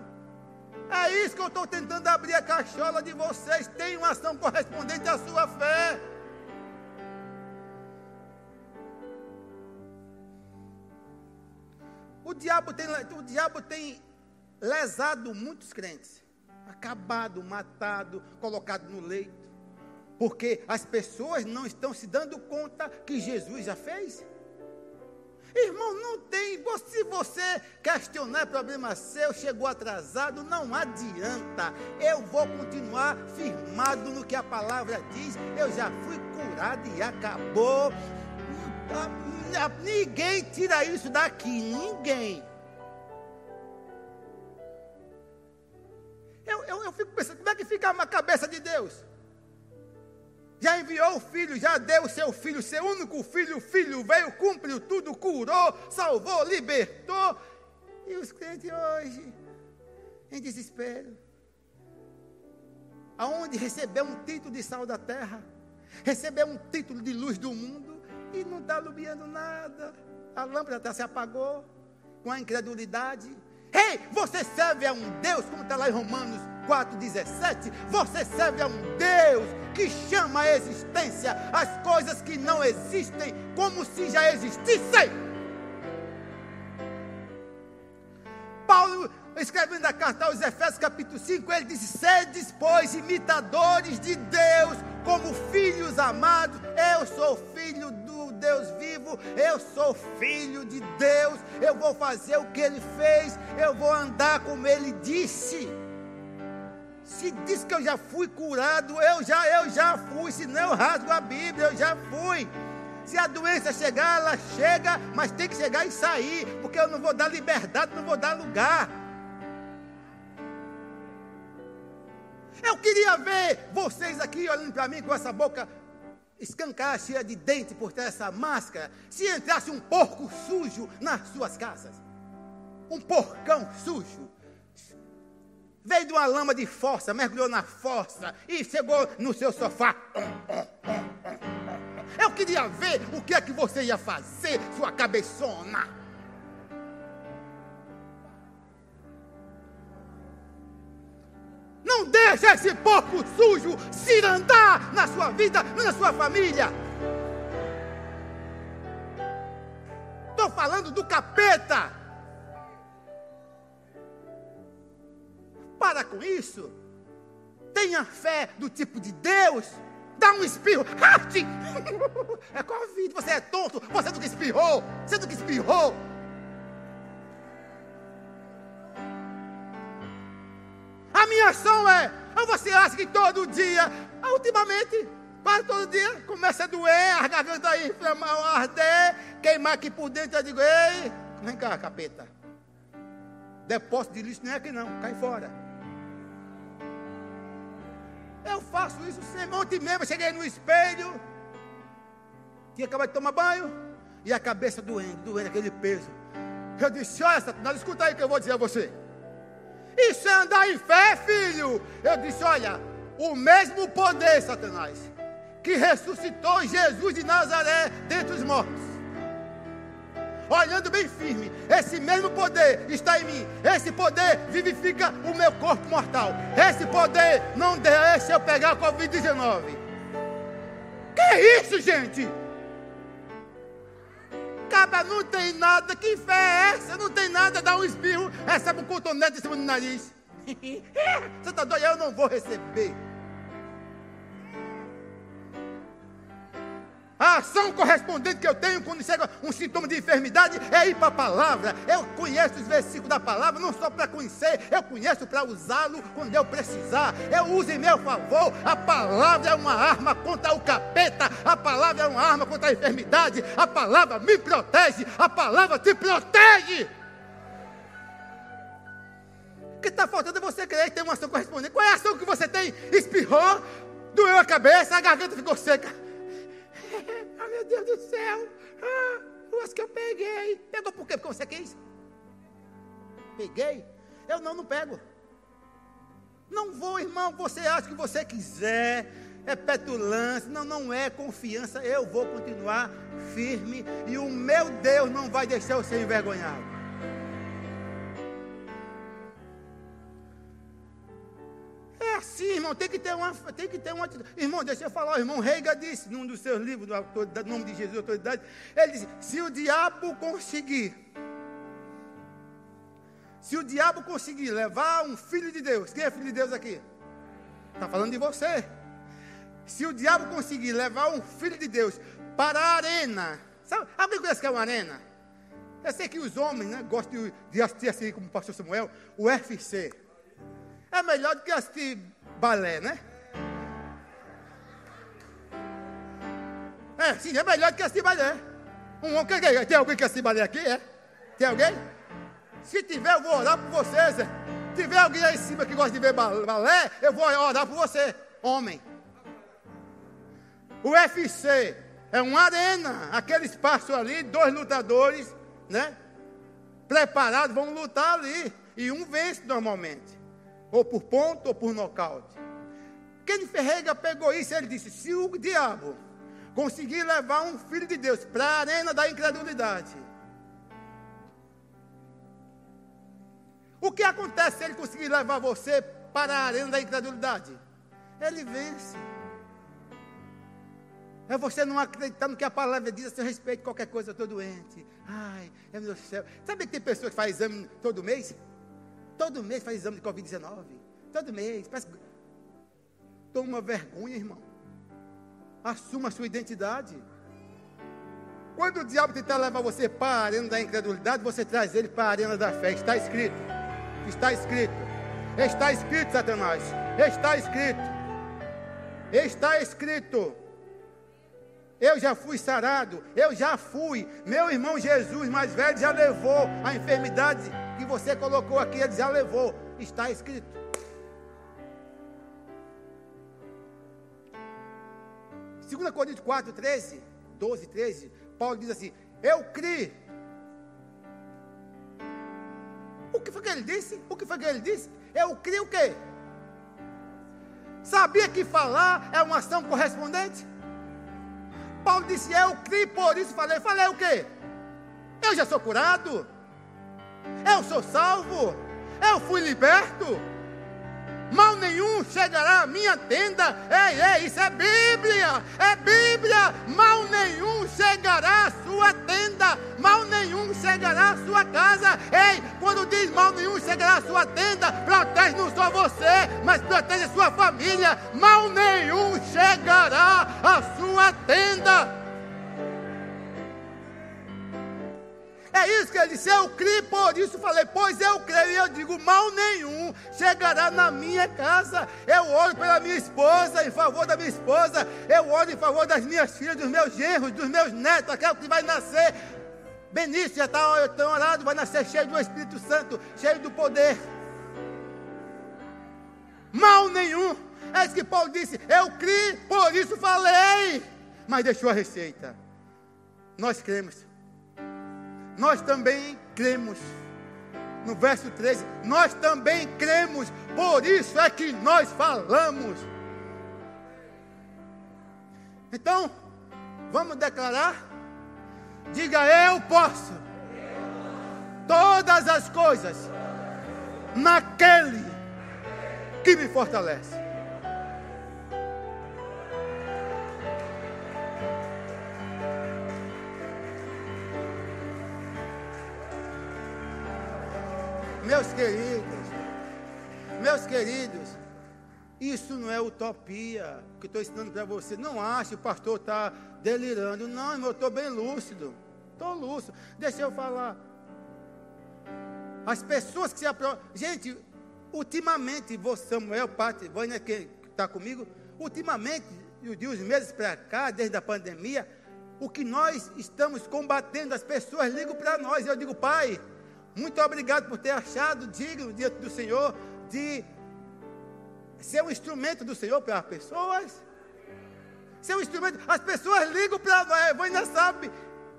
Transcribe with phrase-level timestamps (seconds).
[0.90, 3.66] É isso que eu estou tentando abrir a cachola de vocês.
[3.68, 5.98] Tem uma ação correspondente à sua fé.
[12.24, 12.86] O diabo tem,
[13.18, 14.02] o diabo tem
[14.60, 16.23] lesado muitos crentes.
[16.68, 19.44] Acabado, matado, colocado no leito.
[20.18, 24.24] Porque as pessoas não estão se dando conta que Jesus já fez.
[25.54, 26.62] Irmão, não tem.
[26.86, 31.72] Se você questionar problema seu, chegou atrasado, não adianta.
[32.00, 35.36] Eu vou continuar firmado no que a palavra diz.
[35.56, 37.92] Eu já fui curado e acabou.
[39.82, 42.42] Ninguém tira isso daqui, ninguém.
[46.66, 49.04] Eu, eu, fico pensando, como é que fica a cabeça de Deus?
[50.64, 54.32] já enviou o filho, já deu o seu filho, seu único filho, o filho veio,
[54.32, 57.38] cumpriu tudo, curou, salvou, libertou.
[58.06, 59.32] E os crentes hoje,
[60.32, 61.16] em desespero.
[63.18, 65.44] Aonde recebeu um título de sal da terra,
[66.02, 68.02] recebeu um título de luz do mundo
[68.32, 69.94] e não está alumiando nada.
[70.34, 71.62] A lâmpada tá, se apagou
[72.22, 73.30] com a incredulidade.
[73.74, 77.72] Ei, você serve a um Deus, como está lá em Romanos 4,17.
[77.88, 83.84] Você serve a um Deus que chama a existência as coisas que não existem como
[83.84, 85.10] se já existissem.
[88.66, 94.78] Paulo, escrevendo a carta aos Efésios, capítulo 5, ele disse: Sedes, pois, imitadores de Deus,
[95.04, 96.58] como filhos amados.
[96.92, 101.38] Eu sou filho do Deus vivo, eu sou filho de Deus.
[101.60, 105.68] Eu vou fazer o que ele fez, eu vou andar como ele disse.
[107.04, 110.32] Se diz que eu já fui curado, eu já, eu já fui.
[110.32, 112.48] Se não, rasgo a Bíblia, eu já fui.
[113.04, 116.98] Se a doença chegar, ela chega, mas tem que chegar e sair, porque eu não
[116.98, 118.88] vou dar liberdade, não vou dar lugar.
[122.62, 125.68] Eu queria ver vocês aqui olhando para mim com essa boca
[126.38, 128.90] escancar, cheia de dente por ter essa máscara.
[129.10, 131.94] Se entrasse um porco sujo nas suas casas,
[132.90, 134.30] um porcão sujo,
[135.84, 139.94] veio de uma lama de força, mergulhou na força e chegou no seu sofá.
[142.20, 146.03] Eu queria ver o que é que você ia fazer, sua cabeçona.
[152.34, 156.68] Deixa esse porco sujo se andar na sua vida, na sua família.
[160.30, 161.92] Estou falando do capeta.
[165.78, 166.72] Para com isso.
[167.72, 169.70] Tenha fé do tipo de Deus.
[170.18, 170.84] Dá um espirro.
[172.54, 173.14] É Covid.
[173.14, 173.80] Você é tonto.
[173.92, 174.82] Você nunca espirrou.
[175.06, 175.94] Você nunca espirrou.
[181.44, 182.10] A minha ação é.
[182.36, 183.90] Ou você acha que todo dia,
[184.32, 185.06] ultimamente,
[185.42, 190.38] quase todo dia, começa a doer, a garganta inflamar, arder, queimar aqui por dentro.
[190.38, 192.26] Eu digo, ei, vem cá, capeta.
[193.66, 195.50] Depósito de lixo não é aqui não, cai fora.
[198.44, 199.54] Eu faço isso sempre.
[199.54, 201.20] Ontem mesmo cheguei no espelho,
[202.74, 203.70] tinha acabado de tomar banho,
[204.24, 206.10] e a cabeça doendo, doendo aquele peso.
[206.80, 209.03] Eu disse, olha, Satanás, escuta aí o que eu vou dizer a você.
[209.96, 211.80] Isso é andar em fé, filho.
[212.02, 212.80] Eu disse: olha,
[213.18, 214.98] o mesmo poder, Satanás,
[215.62, 218.82] que ressuscitou Jesus de Nazaré dentre os mortos.
[220.48, 223.46] Olhando bem firme, esse mesmo poder está em mim.
[223.64, 226.32] Esse poder vivifica o meu corpo mortal.
[226.56, 229.62] Esse poder não deixa eu pegar a Covid-19.
[231.16, 232.28] Que isso, gente?
[234.68, 236.96] Caba não tem nada, que fé é essa?
[236.96, 240.12] Não tem nada, dá um espirro, recebe um cotonete em cima do nariz.
[240.46, 241.84] Você está doido?
[241.84, 242.94] Eu não vou receber.
[247.24, 251.08] A ação correspondente que eu tenho quando chega um sintoma de enfermidade é ir para
[251.08, 251.74] a palavra.
[251.88, 256.34] Eu conheço os versículos da palavra, não só para conhecer, eu conheço para usá-lo quando
[256.34, 257.14] eu precisar.
[257.34, 258.52] Eu uso em meu favor.
[258.62, 262.72] A palavra é uma arma contra o capeta, a palavra é uma arma contra a
[262.74, 266.86] enfermidade, a palavra me protege, a palavra te protege.
[269.78, 271.72] O que está faltando é você crer que tem uma ação correspondente.
[271.72, 272.74] Qual é a ação que você tem?
[272.92, 273.64] Espirrou,
[274.12, 276.03] doeu a cabeça, a garganta ficou seca.
[277.44, 278.48] Ah, meu Deus do céu.
[278.82, 279.34] Ah,
[279.74, 280.56] que eu peguei.
[280.70, 281.16] Pegou por quê?
[281.16, 281.76] Porque você quis?
[283.36, 283.84] Peguei?
[284.28, 284.98] Eu não, não pego.
[286.50, 287.32] Não vou, irmão.
[287.36, 289.12] Você acha que você quiser.
[289.46, 290.48] É petulância.
[290.48, 291.84] Não, não é confiança.
[291.84, 292.90] Eu vou continuar
[293.34, 293.84] firme.
[294.06, 296.73] E o meu Deus não vai deixar eu ser envergonhado.
[302.04, 305.16] É assim, irmão, tem que ter uma, tem que ter uma Irmão, deixa eu falar,
[305.16, 308.42] o irmão Reiga disse, num dos seus livros, do nome de Jesus, autoridade,
[308.76, 310.94] ele disse, se o diabo conseguir,
[313.40, 316.80] se o diabo conseguir levar um filho de Deus, quem é filho de Deus aqui?
[317.74, 318.64] Está falando de você.
[319.66, 321.98] Se o diabo conseguir levar um filho de Deus
[322.36, 325.00] para a arena, sabe, alguém conhece que é uma arena?
[325.82, 329.24] Eu sei que os homens né, gostam de, assistir assim, como o pastor Samuel, o
[329.24, 329.92] UFC.
[330.94, 331.98] É melhor do que assistir
[332.38, 332.96] balé, né?
[336.96, 338.36] É, sim, é melhor do que assistir balé.
[339.02, 340.60] Um, um, tem alguém que assiste balé aqui?
[340.60, 340.80] É?
[341.36, 341.74] Tem alguém?
[342.62, 344.14] Se tiver, eu vou orar por vocês.
[344.14, 347.74] Se tiver alguém aí em cima que gosta de ver balé, eu vou orar por
[347.74, 348.80] você, homem.
[350.84, 351.76] O UFC
[352.12, 355.34] é uma arena, aquele espaço ali, dois lutadores,
[355.68, 355.92] né?
[356.86, 358.54] Preparados, vão lutar ali.
[358.76, 360.22] E um vence normalmente
[360.74, 362.36] ou por ponto ou por nocaute.
[363.24, 365.96] Kenny Ferreira pegou isso e ele disse: se o diabo
[366.52, 369.96] conseguir levar um filho de Deus para a arena da incredulidade,
[373.80, 375.80] o que acontece se ele conseguir levar você
[376.12, 377.56] para a arena da incredulidade?
[378.20, 378.96] Ele vence.
[381.28, 384.12] É você não acreditar no que a palavra diz a seu respeito, qualquer coisa, eu
[384.12, 384.84] estou doente.
[385.06, 386.24] Ai, meu Deus do céu.
[386.44, 388.34] Sabe que tem pessoas que fazem exame todo mês?
[389.16, 390.64] Todo mês faz exame de Covid-19.
[391.12, 391.68] Todo mês.
[391.68, 391.88] Parece...
[393.32, 394.38] Toma vergonha, irmão.
[395.62, 396.96] Assuma a sua identidade.
[398.56, 402.04] Quando o diabo tentar levar você para a arena da incredulidade, você traz ele para
[402.04, 402.72] a arena da fé.
[402.72, 403.34] Está escrito.
[404.08, 404.74] Está escrito.
[405.36, 406.62] Está escrito, Satanás.
[406.98, 407.80] Está escrito.
[409.12, 410.43] Está escrito.
[411.88, 414.08] Eu já fui sarado, eu já fui.
[414.24, 417.42] Meu irmão Jesus, mais velho, já levou a enfermidade
[417.76, 419.54] que você colocou aqui, ele já levou.
[419.78, 420.46] Está escrito.
[425.60, 427.02] Segunda Coríntios 4, 13,
[427.38, 428.90] 12, 13, Paulo diz assim,
[429.22, 429.92] eu criei.
[433.12, 434.00] O que foi que ele disse?
[434.08, 434.88] O que foi que ele disse?
[435.14, 435.94] Eu criei o quê?
[437.82, 440.53] Sabia que falar é uma ação correspondente?
[441.84, 443.60] Paulo disse, eu criei, por isso falei.
[443.60, 444.26] Falei o quê?
[445.22, 446.26] Eu já sou curado.
[447.52, 448.56] Eu sou salvo.
[449.00, 450.06] Eu fui liberto.
[451.34, 453.56] Mal nenhum chegará à minha tenda.
[453.70, 456.54] Ei, ei, isso é Bíblia, é Bíblia.
[456.68, 461.98] Mal nenhum chegará à sua tenda, mal nenhum chegará à sua casa.
[462.12, 467.04] Ei, quando diz mal nenhum chegará à sua tenda, protege não só você, mas protege
[467.04, 467.98] a sua família.
[468.14, 472.03] Mal nenhum chegará à sua tenda.
[475.54, 476.28] É isso que ele disse.
[476.28, 478.50] Eu criei, por isso falei, pois eu creio.
[478.50, 481.88] E eu digo, mal nenhum chegará na minha casa.
[482.08, 484.84] Eu oro pela minha esposa, em favor da minha esposa.
[485.08, 488.48] Eu oro em favor das minhas filhas, dos meus genros, dos meus netos, aquele que
[488.48, 489.14] vai nascer.
[489.92, 493.96] Benício já está tão orado, vai nascer cheio do Espírito Santo, cheio do poder.
[496.52, 497.36] Mal nenhum.
[497.72, 498.60] É isso que Paulo disse.
[498.68, 500.82] Eu criei, por isso falei.
[501.28, 502.34] Mas deixou a receita.
[503.38, 504.04] Nós cremos
[505.38, 506.78] nós também cremos.
[507.86, 512.78] No verso 13, nós também cremos, por isso é que nós falamos.
[515.70, 516.10] Então,
[516.90, 517.74] vamos declarar?
[518.92, 520.12] Diga eu posso.
[521.68, 523.10] Todas as coisas
[524.14, 525.04] naquele
[526.22, 527.23] que me fortalece.
[538.26, 539.28] Meus queridos,
[540.40, 541.28] meus queridos,
[542.18, 544.96] isso não é utopia que estou ensinando para você.
[544.96, 547.28] Não ache o pastor está delirando.
[547.28, 548.74] Não, irmão, eu estou bem lúcido.
[549.12, 549.74] Estou lúcido.
[549.98, 550.74] Deixa eu falar.
[552.64, 553.84] As pessoas que se aproximam.
[553.94, 554.38] Gente,
[554.90, 558.26] ultimamente, você, Samuel, Pati, Vânia, que está comigo,
[558.58, 559.26] ultimamente,
[559.60, 561.86] de uns meses para cá, desde a pandemia,
[562.40, 565.66] o que nós estamos combatendo, as pessoas ligam para nós.
[565.66, 566.40] Eu digo, pai,
[566.96, 569.74] muito obrigado por ter achado digno diante do Senhor
[570.10, 570.44] de
[571.80, 574.02] ser um instrumento do Senhor para as pessoas.
[575.20, 575.78] Ser um instrumento.
[575.88, 577.00] As pessoas ligam para.
[577.00, 578.10] A ainda sabe.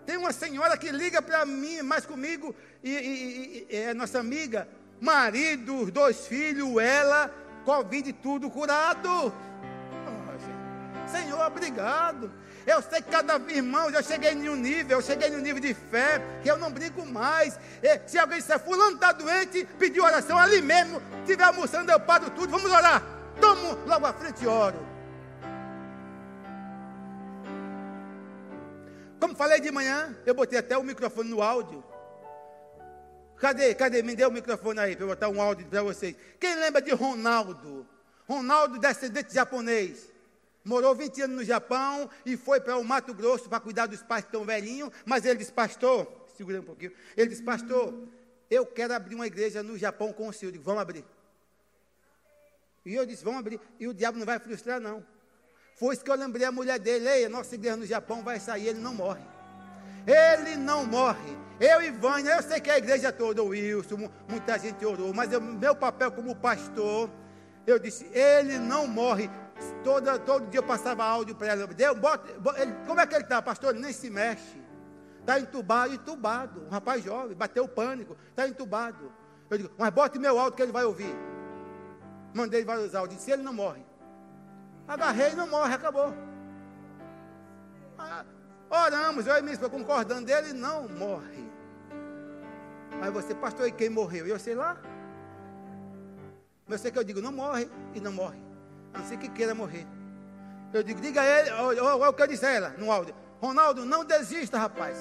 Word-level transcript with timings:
Tem 0.05 0.17
uma 0.17 0.31
senhora 0.31 0.77
que 0.77 0.91
liga 0.91 1.21
para 1.21 1.45
mim, 1.45 1.81
mais 1.81 2.05
comigo, 2.05 2.55
e, 2.83 2.91
e, 2.91 3.67
e, 3.69 3.75
é 3.75 3.93
nossa 3.93 4.19
amiga. 4.19 4.67
Marido, 5.01 5.91
dois 5.91 6.27
filhos, 6.27 6.77
ela, 6.77 7.33
Covid 7.65 8.13
tudo 8.13 8.49
curado. 8.49 9.33
Oh, 9.33 11.09
Senhor, 11.09 11.39
obrigado. 11.47 12.31
Eu 12.66 12.82
sei 12.82 13.01
que 13.01 13.11
cada 13.11 13.36
irmão, 13.51 13.89
eu 13.91 14.01
cheguei 14.01 14.32
em 14.32 14.49
um 14.49 14.55
nível, 14.55 14.97
eu 14.97 15.01
cheguei 15.01 15.30
em 15.30 15.36
um 15.36 15.39
nível 15.39 15.61
de 15.61 15.74
fé, 15.74 16.20
que 16.41 16.49
eu 16.49 16.57
não 16.57 16.72
brinco 16.72 17.05
mais. 17.05 17.59
E, 17.82 18.09
se 18.09 18.18
alguém 18.18 18.39
disser, 18.39 18.59
fulano 18.59 18.95
está 18.95 19.11
doente, 19.11 19.66
pediu 19.78 20.03
oração 20.03 20.38
ali 20.38 20.61
mesmo, 20.61 21.01
estiver 21.20 21.43
almoçando, 21.43 21.91
eu 21.91 21.99
paro 21.99 22.30
tudo, 22.32 22.49
vamos 22.49 22.72
orar. 22.72 23.03
Tomo 23.39 23.78
logo 23.86 24.05
à 24.05 24.13
frente 24.13 24.43
e 24.43 24.47
oro. 24.47 24.95
Como 29.20 29.36
falei 29.36 29.59
de 29.59 29.72
manhã, 29.72 30.16
eu 30.26 30.34
botei 30.34 30.57
até 30.57 30.78
o 30.78 30.84
microfone 30.84 31.30
no 31.30 31.41
áudio. 31.41 31.84
Cadê? 33.38 33.76
Cadê? 33.76 34.01
Me 34.01 34.16
dê 34.16 34.26
o 34.26 34.32
microfone 34.32 34.80
aí 34.80 34.95
para 34.95 35.03
eu 35.03 35.09
botar 35.09 35.30
um 35.30 35.41
áudio 35.41 35.68
para 35.68 35.84
vocês. 35.84 36.16
Quem 36.39 36.55
lembra 36.55 36.82
de 36.82 36.91
Ronaldo? 36.93 37.88
Ronaldo, 38.28 38.80
descendente 38.80 39.34
japonês. 39.34 40.14
Morou 40.66 40.95
20 40.95 41.22
anos 41.22 41.36
no 41.38 41.43
Japão 41.43 42.09
e 42.26 42.36
foi 42.36 42.59
para 42.59 42.76
o 42.76 42.84
Mato 42.84 43.13
Grosso 43.13 43.47
para 43.47 43.59
cuidar 43.59 43.86
dos 43.86 44.01
pais 44.01 44.26
estão 44.26 44.43
velhinhos. 44.43 44.89
Mas 45.05 45.24
ele 45.24 45.38
disse, 45.38 45.53
pastor, 45.53 46.11
segura 46.36 46.59
um 46.59 46.63
pouquinho. 46.63 46.91
Ele 47.16 47.30
disse, 47.30 47.43
pastor, 47.43 47.93
eu 48.49 48.66
quero 48.66 48.93
abrir 48.95 49.13
uma 49.13 49.28
igreja 49.28 49.61
no 49.61 49.78
Japão 49.78 50.11
com 50.11 50.28
o 50.28 50.34
senhor. 50.34 50.49
Eu 50.49 50.53
digo, 50.53 50.63
vamos 50.63 50.82
abrir. 50.82 51.05
E 52.84 52.95
eu 52.95 53.05
disse, 53.05 53.24
vamos 53.24 53.39
abrir. 53.39 53.59
E 53.80 53.88
o 53.88 53.93
diabo 53.93 54.18
não 54.18 54.26
vai 54.26 54.39
frustrar, 54.39 54.80
não. 54.80 55.05
Foi 55.76 55.93
isso 55.93 56.03
que 56.03 56.09
eu 56.09 56.16
lembrei 56.16 56.47
a 56.47 56.51
mulher 56.51 56.80
dele. 56.80 57.07
Ei, 57.07 57.26
a 57.26 57.30
nossa 57.30 57.53
igreja 57.53 57.78
no 57.78 57.86
Japão 57.86 58.24
vai 58.24 58.39
sair, 58.39 58.68
ele 58.70 58.80
não 58.80 58.93
morre. 58.93 59.24
Ele 60.07 60.55
não 60.55 60.84
morre. 60.84 61.38
Eu 61.59 61.82
e 61.82 61.91
Vânia, 61.91 62.32
eu 62.36 62.43
sei 62.43 62.59
que 62.59 62.70
a 62.70 62.78
igreja 62.78 63.11
toda, 63.11 63.41
o 63.41 63.47
Wilson, 63.47 64.09
muita 64.28 64.57
gente 64.59 64.86
orou, 64.86 65.13
mas 65.13 65.32
eu, 65.32 65.39
meu 65.39 65.76
papel 65.76 66.11
como 66.11 66.36
pastor, 66.36 67.09
eu 67.66 67.80
disse, 67.80 68.05
ele 68.13 68.57
não 68.57 68.88
morre. 68.88 69.30
Toda, 69.84 70.20
todo 70.20 70.47
dia 70.47 70.60
eu 70.60 70.64
passava 70.64 71.03
áudio 71.03 71.36
para 71.36 71.47
ela. 71.47 71.68
Deus, 71.68 71.97
bota, 71.97 72.30
ele, 72.62 72.74
como 72.86 72.99
é 72.99 73.08
que 73.08 73.16
ele 73.16 73.24
está, 73.24 73.41
pastor? 73.41 73.72
Ele 73.72 73.84
nem 73.84 73.93
se 73.93 74.10
mexe. 74.10 74.62
Está 75.20 75.39
entubado, 75.39 75.93
entubado. 75.93 76.66
Um 76.66 76.70
rapaz 76.70 77.03
jovem, 77.03 77.36
bateu 77.36 77.68
pânico. 77.68 78.18
Está 78.30 78.47
entubado. 78.47 79.12
Eu 79.49 79.58
digo, 79.58 79.72
mas 79.78 79.89
bote 79.91 80.20
meu 80.20 80.38
áudio 80.38 80.56
que 80.56 80.62
ele 80.62 80.72
vai 80.72 80.84
ouvir. 80.84 81.16
Mandei 82.34 82.66
vários 82.66 82.93
áudios. 82.93 83.20
Disse, 83.20 83.32
ele 83.32 83.43
não 83.43 83.53
morre. 83.53 83.86
Agarrei, 84.88 85.34
não 85.34 85.47
morre, 85.47 85.74
acabou. 85.74 86.14
Ah, 87.97 88.26
oramos, 88.70 89.26
eu 89.26 89.38
e 89.38 89.41
minha 89.41 89.53
esposa 89.53 89.72
concordando, 89.72 90.30
ele 90.30 90.51
não 90.51 90.88
morre. 90.89 91.49
Aí 93.01 93.10
você, 93.10 93.34
pastor, 93.34 93.68
e 93.68 93.72
quem 93.72 93.89
morreu? 93.89 94.28
Eu 94.28 94.38
sei 94.38 94.53
lá. 94.53 94.78
Mas 96.68 96.82
sei 96.82 96.91
que 96.91 96.99
eu 96.99 97.03
digo, 97.03 97.22
não 97.22 97.32
morre 97.32 97.70
e 97.93 98.01
não 98.01 98.12
morre 98.12 98.44
a 98.95 98.97
não 98.97 99.05
ser 99.05 99.17
que 99.17 99.29
queira 99.29 99.53
morrer. 99.53 99.85
Eu 100.73 100.83
digo, 100.83 100.99
diga 100.99 101.21
a 101.21 101.25
ele, 101.25 101.51
olha 101.51 102.09
o 102.09 102.13
que 102.13 102.21
eu 102.21 102.27
disse 102.27 102.45
a 102.45 102.51
ela 102.51 102.69
no 102.77 102.91
áudio. 102.91 103.15
Ronaldo, 103.41 103.85
não 103.85 104.03
desista, 104.03 104.57
rapaz. 104.57 104.97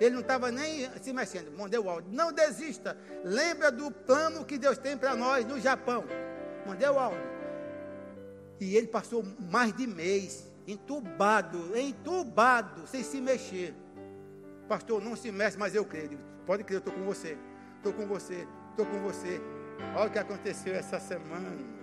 Ele 0.00 0.10
não 0.10 0.20
estava 0.20 0.50
nem 0.50 0.90
se 1.00 1.12
mexendo. 1.12 1.56
Mandei 1.56 1.78
o 1.78 1.88
áudio. 1.88 2.10
Não 2.12 2.32
desista. 2.32 2.96
Lembra 3.24 3.70
do 3.70 3.90
plano 3.90 4.44
que 4.44 4.58
Deus 4.58 4.76
tem 4.76 4.96
para 4.96 5.16
nós 5.16 5.46
no 5.46 5.58
Japão. 5.58 6.04
Mandei 6.66 6.88
o 6.88 6.98
áudio. 6.98 7.36
E 8.60 8.76
ele 8.76 8.88
passou 8.88 9.24
mais 9.50 9.74
de 9.74 9.86
mês 9.86 10.50
entubado, 10.66 11.76
entubado, 11.78 12.86
sem 12.86 13.02
se 13.02 13.20
mexer. 13.20 13.74
Pastor, 14.68 15.00
não 15.00 15.14
se 15.14 15.30
mexe, 15.30 15.56
mas 15.56 15.74
eu 15.74 15.84
creio. 15.84 16.18
Pode 16.44 16.64
crer, 16.64 16.76
eu 16.76 16.78
estou 16.80 16.92
com 16.92 17.04
você. 17.04 17.38
Estou 17.76 17.92
com 17.92 18.06
você. 18.06 18.46
Estou 18.70 18.84
com 18.84 19.00
você. 19.00 19.40
Olha 19.94 20.08
o 20.08 20.10
que 20.10 20.18
aconteceu 20.18 20.74
essa 20.74 20.98
semana. 20.98 21.75